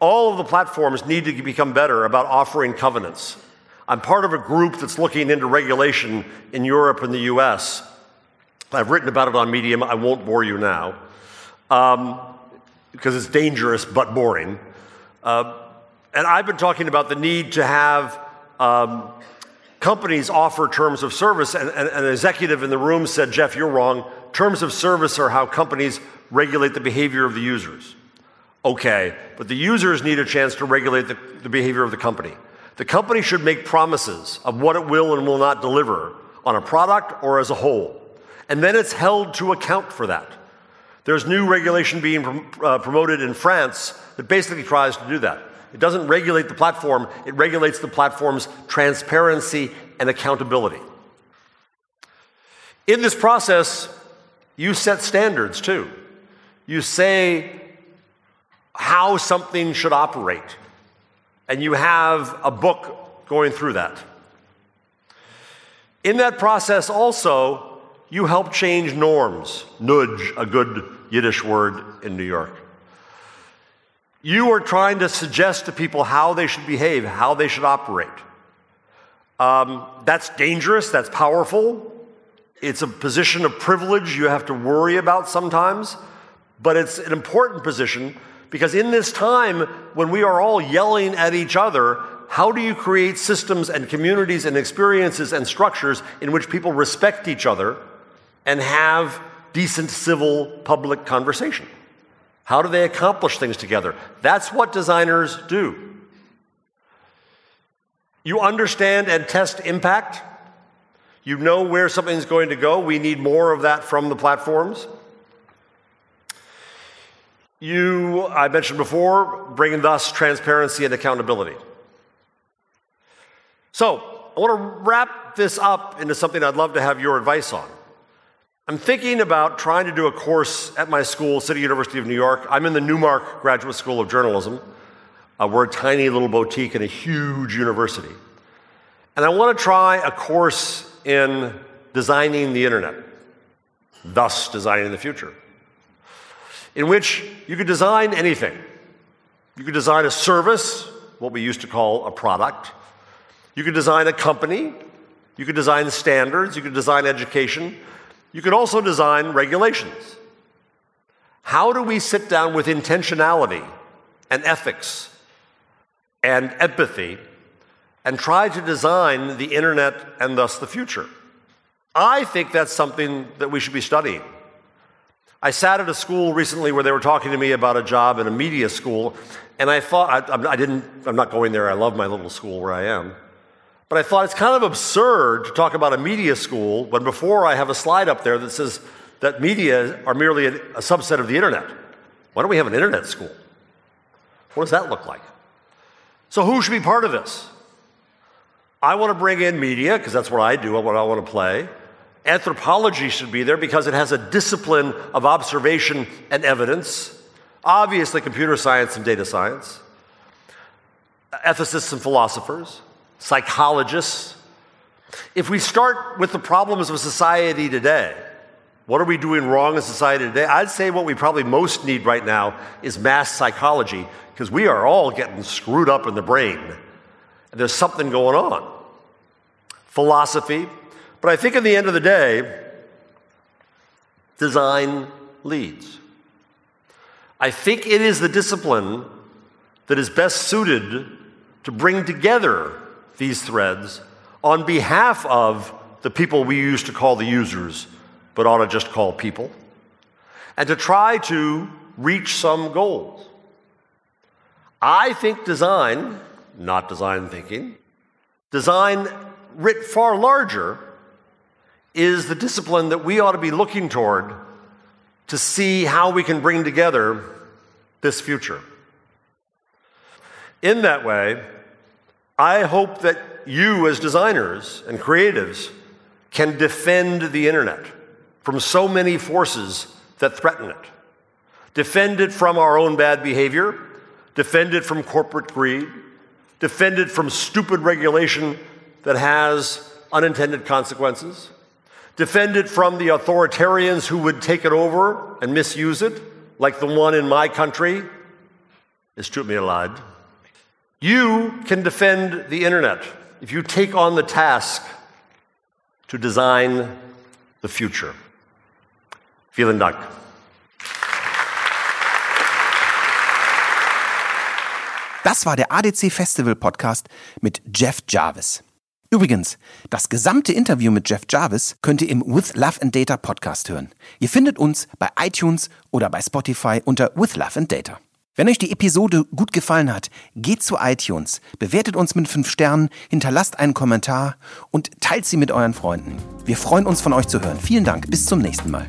All 0.00 0.32
of 0.32 0.38
the 0.38 0.44
platforms 0.44 1.04
need 1.04 1.26
to 1.26 1.42
become 1.42 1.72
better 1.72 2.04
about 2.04 2.26
offering 2.26 2.72
covenants. 2.72 3.36
I'm 3.86 4.00
part 4.00 4.24
of 4.24 4.32
a 4.32 4.38
group 4.38 4.78
that's 4.78 4.98
looking 4.98 5.30
into 5.30 5.46
regulation 5.46 6.24
in 6.52 6.64
Europe 6.64 7.02
and 7.02 7.12
the 7.12 7.20
US. 7.32 7.82
I've 8.72 8.90
written 8.90 9.08
about 9.08 9.28
it 9.28 9.36
on 9.36 9.50
Medium. 9.50 9.82
I 9.82 9.94
won't 9.94 10.24
bore 10.24 10.44
you 10.44 10.56
now 10.56 10.94
um, 11.70 12.20
because 12.92 13.16
it's 13.16 13.26
dangerous 13.26 13.84
but 13.84 14.14
boring. 14.14 14.58
Uh, 15.22 15.54
and 16.14 16.26
I've 16.26 16.46
been 16.46 16.56
talking 16.56 16.88
about 16.88 17.08
the 17.08 17.16
need 17.16 17.52
to 17.52 17.66
have 17.66 18.18
um, 18.58 19.10
companies 19.80 20.30
offer 20.30 20.68
terms 20.68 21.02
of 21.02 21.12
service. 21.12 21.54
And, 21.54 21.68
and, 21.70 21.88
and 21.88 22.06
an 22.06 22.12
executive 22.12 22.62
in 22.62 22.70
the 22.70 22.78
room 22.78 23.06
said, 23.06 23.32
Jeff, 23.32 23.56
you're 23.56 23.68
wrong. 23.68 24.08
Terms 24.32 24.62
of 24.62 24.72
service 24.72 25.18
are 25.18 25.28
how 25.28 25.46
companies 25.46 26.00
regulate 26.30 26.74
the 26.74 26.80
behavior 26.80 27.24
of 27.24 27.34
the 27.34 27.40
users. 27.40 27.96
Okay, 28.64 29.16
but 29.36 29.48
the 29.48 29.56
users 29.56 30.02
need 30.02 30.18
a 30.18 30.24
chance 30.24 30.54
to 30.56 30.66
regulate 30.66 31.08
the, 31.08 31.16
the 31.42 31.48
behavior 31.48 31.82
of 31.82 31.90
the 31.90 31.96
company. 31.96 32.34
The 32.76 32.84
company 32.84 33.22
should 33.22 33.42
make 33.42 33.64
promises 33.64 34.38
of 34.44 34.60
what 34.60 34.76
it 34.76 34.86
will 34.86 35.16
and 35.16 35.26
will 35.26 35.38
not 35.38 35.60
deliver 35.60 36.14
on 36.44 36.56
a 36.56 36.60
product 36.60 37.22
or 37.22 37.38
as 37.38 37.50
a 37.50 37.54
whole. 37.54 38.00
And 38.48 38.62
then 38.62 38.76
it's 38.76 38.92
held 38.92 39.34
to 39.34 39.52
account 39.52 39.92
for 39.92 40.06
that. 40.08 40.28
There's 41.04 41.26
new 41.26 41.46
regulation 41.46 42.00
being 42.00 42.46
uh, 42.62 42.78
promoted 42.78 43.20
in 43.20 43.32
France 43.32 43.94
that 44.16 44.28
basically 44.28 44.62
tries 44.62 44.96
to 44.96 45.08
do 45.08 45.18
that. 45.20 45.42
It 45.72 45.80
doesn't 45.80 46.08
regulate 46.08 46.48
the 46.48 46.54
platform, 46.54 47.08
it 47.26 47.34
regulates 47.34 47.78
the 47.78 47.88
platform's 47.88 48.48
transparency 48.66 49.70
and 49.98 50.10
accountability. 50.10 50.80
In 52.86 53.02
this 53.02 53.14
process, 53.14 53.88
you 54.56 54.74
set 54.74 55.00
standards 55.00 55.60
too. 55.60 55.90
You 56.66 56.82
say 56.82 57.59
how 58.74 59.16
something 59.16 59.72
should 59.72 59.92
operate 59.92 60.56
and 61.50 61.60
you 61.60 61.72
have 61.72 62.38
a 62.44 62.50
book 62.50 63.26
going 63.26 63.50
through 63.50 63.72
that. 63.72 63.98
In 66.04 66.18
that 66.18 66.38
process, 66.38 66.88
also, 66.88 67.80
you 68.08 68.26
help 68.26 68.52
change 68.52 68.94
norms. 68.94 69.64
Nudge, 69.80 70.32
a 70.36 70.46
good 70.46 70.84
Yiddish 71.10 71.42
word 71.42 72.04
in 72.04 72.16
New 72.16 72.24
York. 72.24 72.54
You 74.22 74.50
are 74.52 74.60
trying 74.60 75.00
to 75.00 75.08
suggest 75.08 75.66
to 75.66 75.72
people 75.72 76.04
how 76.04 76.34
they 76.34 76.46
should 76.46 76.66
behave, 76.68 77.04
how 77.04 77.34
they 77.34 77.48
should 77.48 77.64
operate. 77.64 78.08
Um, 79.40 79.86
that's 80.04 80.28
dangerous, 80.36 80.90
that's 80.90 81.10
powerful. 81.10 81.92
It's 82.62 82.82
a 82.82 82.86
position 82.86 83.44
of 83.44 83.58
privilege 83.58 84.16
you 84.16 84.26
have 84.26 84.46
to 84.46 84.54
worry 84.54 84.98
about 84.98 85.28
sometimes, 85.28 85.96
but 86.62 86.76
it's 86.76 86.98
an 86.98 87.12
important 87.12 87.64
position 87.64 88.16
because 88.50 88.74
in 88.74 88.90
this 88.90 89.12
time 89.12 89.60
when 89.94 90.10
we 90.10 90.22
are 90.22 90.40
all 90.40 90.60
yelling 90.60 91.14
at 91.14 91.34
each 91.34 91.56
other, 91.56 92.00
how 92.28 92.52
do 92.52 92.60
you 92.60 92.74
create 92.74 93.18
systems 93.18 93.70
and 93.70 93.88
communities 93.88 94.44
and 94.44 94.56
experiences 94.56 95.32
and 95.32 95.46
structures 95.46 96.02
in 96.20 96.32
which 96.32 96.50
people 96.50 96.72
respect 96.72 97.26
each 97.26 97.46
other 97.46 97.76
and 98.44 98.60
have 98.60 99.20
decent 99.52 99.90
civil 99.90 100.46
public 100.64 101.06
conversation? 101.06 101.66
How 102.44 102.62
do 102.62 102.68
they 102.68 102.84
accomplish 102.84 103.38
things 103.38 103.56
together? 103.56 103.94
That's 104.22 104.52
what 104.52 104.72
designers 104.72 105.38
do. 105.48 105.96
You 108.24 108.40
understand 108.40 109.08
and 109.08 109.26
test 109.26 109.60
impact. 109.60 110.22
You 111.24 111.38
know 111.38 111.62
where 111.62 111.88
something's 111.88 112.24
going 112.24 112.48
to 112.50 112.56
go. 112.56 112.80
We 112.80 112.98
need 112.98 113.18
more 113.18 113.52
of 113.52 113.62
that 113.62 113.84
from 113.84 114.08
the 114.08 114.16
platforms. 114.16 114.86
You, 117.60 118.26
I 118.26 118.48
mentioned 118.48 118.78
before, 118.78 119.50
bring 119.54 119.80
thus 119.82 120.10
transparency 120.10 120.86
and 120.86 120.94
accountability. 120.94 121.56
So, 123.72 123.98
I 124.36 124.40
want 124.40 124.58
to 124.58 124.88
wrap 124.88 125.36
this 125.36 125.58
up 125.58 126.00
into 126.00 126.14
something 126.14 126.42
I'd 126.42 126.56
love 126.56 126.74
to 126.74 126.80
have 126.80 127.00
your 127.00 127.18
advice 127.18 127.52
on. 127.52 127.68
I'm 128.66 128.78
thinking 128.78 129.20
about 129.20 129.58
trying 129.58 129.86
to 129.86 129.92
do 129.92 130.06
a 130.06 130.12
course 130.12 130.72
at 130.78 130.88
my 130.88 131.02
school, 131.02 131.40
City 131.40 131.60
University 131.60 131.98
of 131.98 132.06
New 132.06 132.14
York. 132.14 132.46
I'm 132.48 132.66
in 132.66 132.72
the 132.72 132.80
Newmark 132.80 133.42
Graduate 133.42 133.74
School 133.74 134.00
of 134.00 134.08
Journalism. 134.08 134.60
Uh, 135.38 135.48
we're 135.48 135.64
a 135.64 135.68
tiny 135.68 136.08
little 136.08 136.28
boutique 136.28 136.74
in 136.74 136.82
a 136.82 136.86
huge 136.86 137.54
university. 137.54 138.14
And 139.16 139.24
I 139.24 139.28
want 139.28 139.58
to 139.58 139.62
try 139.62 139.96
a 139.96 140.10
course 140.10 140.90
in 141.04 141.52
designing 141.92 142.52
the 142.52 142.64
internet, 142.64 142.94
thus 144.04 144.48
designing 144.48 144.92
the 144.92 144.98
future, 144.98 145.34
in 146.74 146.88
which 146.88 147.24
you 147.46 147.56
could 147.56 147.66
design 147.66 148.14
anything. 148.14 148.56
You 149.56 149.64
could 149.64 149.74
design 149.74 150.06
a 150.06 150.10
service, 150.10 150.88
what 151.18 151.32
we 151.32 151.42
used 151.42 151.60
to 151.62 151.66
call 151.66 152.06
a 152.06 152.10
product. 152.10 152.72
You 153.54 153.64
could 153.64 153.74
design 153.74 154.06
a 154.06 154.12
company. 154.12 154.72
You 155.36 155.44
could 155.44 155.56
design 155.56 155.90
standards. 155.90 156.56
You 156.56 156.62
could 156.62 156.74
design 156.74 157.06
education. 157.06 157.76
You 158.32 158.42
could 158.42 158.54
also 158.54 158.80
design 158.80 159.28
regulations. 159.28 160.16
How 161.42 161.72
do 161.72 161.82
we 161.82 161.98
sit 161.98 162.28
down 162.28 162.54
with 162.54 162.66
intentionality 162.66 163.66
and 164.30 164.44
ethics 164.44 165.14
and 166.22 166.54
empathy 166.58 167.18
and 168.04 168.18
try 168.18 168.48
to 168.48 168.60
design 168.60 169.36
the 169.36 169.54
internet 169.54 169.94
and 170.20 170.38
thus 170.38 170.58
the 170.58 170.66
future. 170.66 171.06
I 171.94 172.24
think 172.24 172.52
that's 172.52 172.72
something 172.72 173.28
that 173.38 173.50
we 173.50 173.60
should 173.60 173.72
be 173.72 173.80
studying. 173.80 174.22
I 175.42 175.52
sat 175.52 175.80
at 175.80 175.88
a 175.88 175.94
school 175.94 176.34
recently 176.34 176.70
where 176.70 176.82
they 176.82 176.92
were 176.92 177.00
talking 177.00 177.30
to 177.32 177.38
me 177.38 177.52
about 177.52 177.76
a 177.76 177.82
job 177.82 178.18
in 178.18 178.26
a 178.26 178.30
media 178.30 178.68
school, 178.68 179.14
and 179.58 179.70
I 179.70 179.80
thought, 179.80 180.30
I, 180.30 180.50
I 180.50 180.56
didn't, 180.56 180.84
I'm 181.06 181.16
not 181.16 181.30
going 181.30 181.52
there, 181.52 181.70
I 181.70 181.72
love 181.72 181.96
my 181.96 182.06
little 182.06 182.28
school 182.28 182.60
where 182.60 182.72
I 182.72 182.84
am. 182.84 183.14
But 183.88 183.98
I 183.98 184.02
thought 184.02 184.24
it's 184.26 184.34
kind 184.34 184.54
of 184.54 184.62
absurd 184.62 185.46
to 185.46 185.50
talk 185.52 185.74
about 185.74 185.92
a 185.92 185.98
media 185.98 186.36
school 186.36 186.84
when 186.84 187.04
before 187.04 187.46
I 187.46 187.54
have 187.54 187.70
a 187.70 187.74
slide 187.74 188.08
up 188.08 188.22
there 188.22 188.38
that 188.38 188.50
says 188.50 188.80
that 189.20 189.40
media 189.40 190.02
are 190.04 190.14
merely 190.14 190.46
a, 190.46 190.54
a 190.54 190.80
subset 190.80 191.18
of 191.18 191.26
the 191.26 191.36
internet. 191.36 191.68
Why 192.34 192.42
don't 192.42 192.50
we 192.50 192.58
have 192.58 192.66
an 192.66 192.74
internet 192.74 193.06
school? 193.06 193.30
What 194.54 194.64
does 194.64 194.70
that 194.70 194.90
look 194.90 195.06
like? 195.06 195.22
So, 196.28 196.44
who 196.44 196.62
should 196.62 196.70
be 196.70 196.80
part 196.80 197.04
of 197.04 197.12
this? 197.12 197.48
I 198.82 198.94
want 198.94 199.10
to 199.10 199.14
bring 199.14 199.40
in 199.40 199.58
media 199.58 199.98
because 199.98 200.12
that's 200.12 200.30
what 200.30 200.40
I 200.40 200.56
do, 200.56 200.72
what 200.80 200.96
I 200.96 201.02
want 201.02 201.24
to 201.24 201.30
play. 201.30 201.68
Anthropology 202.26 203.08
should 203.08 203.32
be 203.32 203.42
there 203.42 203.56
because 203.56 203.86
it 203.86 203.94
has 203.94 204.12
a 204.12 204.18
discipline 204.18 204.92
of 205.14 205.24
observation 205.24 206.06
and 206.30 206.44
evidence. 206.44 207.16
Obviously, 207.64 208.20
computer 208.20 208.56
science 208.56 208.96
and 208.96 209.04
data 209.04 209.24
science. 209.24 209.80
Ethicists 211.46 211.92
and 211.92 212.02
philosophers, 212.02 212.80
psychologists. 213.18 214.36
If 215.34 215.48
we 215.48 215.58
start 215.58 216.18
with 216.18 216.32
the 216.32 216.38
problems 216.38 216.90
of 216.90 216.98
society 216.98 217.68
today, 217.68 218.14
what 218.86 219.00
are 219.00 219.04
we 219.04 219.16
doing 219.16 219.46
wrong 219.46 219.76
in 219.76 219.82
society 219.82 220.24
today? 220.24 220.44
I'd 220.44 220.70
say 220.70 220.90
what 220.90 221.04
we 221.04 221.14
probably 221.14 221.44
most 221.44 221.84
need 221.84 222.04
right 222.04 222.24
now 222.24 222.58
is 222.82 222.98
mass 222.98 223.30
psychology 223.30 224.06
because 224.34 224.50
we 224.50 224.66
are 224.66 224.86
all 224.86 225.10
getting 225.10 225.42
screwed 225.42 225.88
up 225.88 226.06
in 226.06 226.14
the 226.14 226.22
brain. 226.22 226.58
And 226.58 227.60
there's 227.60 227.72
something 227.72 228.10
going 228.10 228.36
on. 228.36 228.84
Philosophy. 229.86 230.66
But 231.20 231.30
I 231.30 231.36
think 231.36 231.56
at 231.56 231.62
the 231.62 231.76
end 231.76 231.86
of 231.86 231.94
the 231.94 232.00
day, 232.00 232.60
design 234.38 235.06
leads. 235.44 235.98
I 237.38 237.50
think 237.50 237.86
it 237.86 238.00
is 238.00 238.20
the 238.20 238.28
discipline 238.28 239.04
that 239.86 239.98
is 239.98 240.08
best 240.10 240.48
suited 240.48 241.06
to 241.64 241.72
bring 241.72 242.04
together 242.04 242.80
these 243.18 243.42
threads 243.42 244.00
on 244.42 244.64
behalf 244.64 245.26
of 245.26 245.74
the 246.02 246.10
people 246.10 246.44
we 246.44 246.56
used 246.56 246.86
to 246.86 246.92
call 246.92 247.16
the 247.16 247.24
users, 247.24 247.86
but 248.34 248.46
ought 248.46 248.58
to 248.58 248.66
just 248.66 248.88
call 248.88 249.12
people, 249.12 249.50
and 250.56 250.66
to 250.68 250.76
try 250.76 251.18
to 251.18 251.68
reach 251.98 252.36
some 252.36 252.72
goals. 252.72 253.26
I 254.80 255.12
think 255.12 255.44
design 255.44 256.18
not 256.60 256.88
design 256.88 257.28
thinking. 257.28 257.76
Design, 258.50 259.08
writ 259.54 259.84
far 259.84 260.16
larger, 260.16 260.78
is 261.94 262.28
the 262.28 262.34
discipline 262.34 262.90
that 262.90 263.04
we 263.04 263.20
ought 263.20 263.32
to 263.32 263.38
be 263.38 263.50
looking 263.50 263.88
toward 263.88 264.32
to 265.26 265.38
see 265.38 265.84
how 265.84 266.10
we 266.10 266.22
can 266.22 266.40
bring 266.40 266.64
together 266.64 267.24
this 268.00 268.20
future. 268.20 268.60
In 270.62 270.82
that 270.82 271.04
way, 271.04 271.42
I 272.38 272.62
hope 272.62 273.00
that 273.00 273.18
you, 273.46 273.88
as 273.88 274.00
designers 274.00 274.82
and 274.88 274.98
creatives, 274.98 275.70
can 276.30 276.58
defend 276.58 277.32
the 277.32 277.48
internet 277.48 277.84
from 278.42 278.60
so 278.60 278.88
many 278.88 279.18
forces 279.18 279.86
that 280.18 280.36
threaten 280.36 280.70
it. 280.70 280.76
Defend 281.74 282.20
it 282.20 282.32
from 282.32 282.58
our 282.58 282.78
own 282.78 282.96
bad 282.96 283.22
behavior, 283.22 283.78
defend 284.34 284.74
it 284.74 284.84
from 284.84 285.02
corporate 285.02 285.52
greed, 285.52 285.88
defend 286.58 286.98
it 286.98 287.10
from 287.10 287.30
stupid 287.30 287.80
regulation 287.80 288.58
that 289.02 289.16
has 289.16 289.88
unintended 290.12 290.66
consequences, 290.66 291.50
defended 292.20 292.68
from 292.68 292.98
the 292.98 293.08
authoritarians 293.08 294.06
who 294.06 294.18
would 294.18 294.42
take 294.42 294.66
it 294.66 294.72
over 294.72 295.38
and 295.40 295.54
misuse 295.54 296.02
it, 296.02 296.20
like 296.58 296.78
the 296.78 296.86
one 296.86 297.14
in 297.14 297.26
my 297.26 297.48
country. 297.48 298.04
Es 299.16 299.30
tut. 299.30 299.46
You 301.00 301.54
can 301.64 301.82
defend 301.82 302.50
the 302.50 302.66
internet 302.66 303.02
if 303.40 303.50
you 303.50 303.62
take 303.62 303.94
on 303.94 304.16
the 304.16 304.22
task 304.22 304.82
to 306.08 306.18
design 306.18 306.94
the 307.62 307.68
future. 307.68 308.14
Vielen 309.50 309.78
Dank. 309.78 309.96
Das 315.24 315.46
war 315.46 315.56
der 315.56 315.72
ADC 315.72 316.12
Festival 316.12 316.54
Podcast 316.54 317.08
mit 317.40 317.62
Jeff 317.74 318.00
Jarvis. 318.06 318.62
Übrigens, 319.12 319.58
das 319.90 320.08
gesamte 320.08 320.52
Interview 320.52 320.92
mit 320.92 321.10
Jeff 321.10 321.22
Jarvis 321.28 321.76
könnt 321.82 322.00
ihr 322.00 322.08
im 322.08 322.22
With 322.24 322.54
Love 322.54 322.80
and 322.80 322.94
Data 322.94 323.16
Podcast 323.16 323.68
hören. 323.68 323.90
Ihr 324.20 324.28
findet 324.28 324.56
uns 324.56 324.86
bei 325.00 325.08
iTunes 325.20 325.68
oder 325.90 326.08
bei 326.08 326.22
Spotify 326.22 326.80
unter 326.84 327.10
With 327.16 327.34
Love 327.34 327.56
and 327.56 327.72
Data. 327.72 327.98
Wenn 328.36 328.48
euch 328.48 328.58
die 328.58 328.70
Episode 328.70 329.24
gut 329.34 329.52
gefallen 329.52 329.92
hat, 329.92 330.10
geht 330.36 330.62
zu 330.62 330.76
iTunes, 330.80 331.40
bewertet 331.58 331.96
uns 331.96 332.14
mit 332.14 332.28
5 332.28 332.48
Sternen, 332.48 332.88
hinterlasst 333.08 333.58
einen 333.58 333.74
Kommentar 333.74 334.36
und 334.70 334.90
teilt 335.00 335.26
sie 335.26 335.36
mit 335.36 335.50
euren 335.50 335.74
Freunden. 335.74 336.16
Wir 336.44 336.56
freuen 336.56 336.86
uns 336.86 337.00
von 337.00 337.12
euch 337.12 337.26
zu 337.26 337.40
hören. 337.40 337.58
Vielen 337.60 337.82
Dank, 337.82 338.08
bis 338.08 338.26
zum 338.26 338.38
nächsten 338.38 338.70
Mal. 338.70 338.86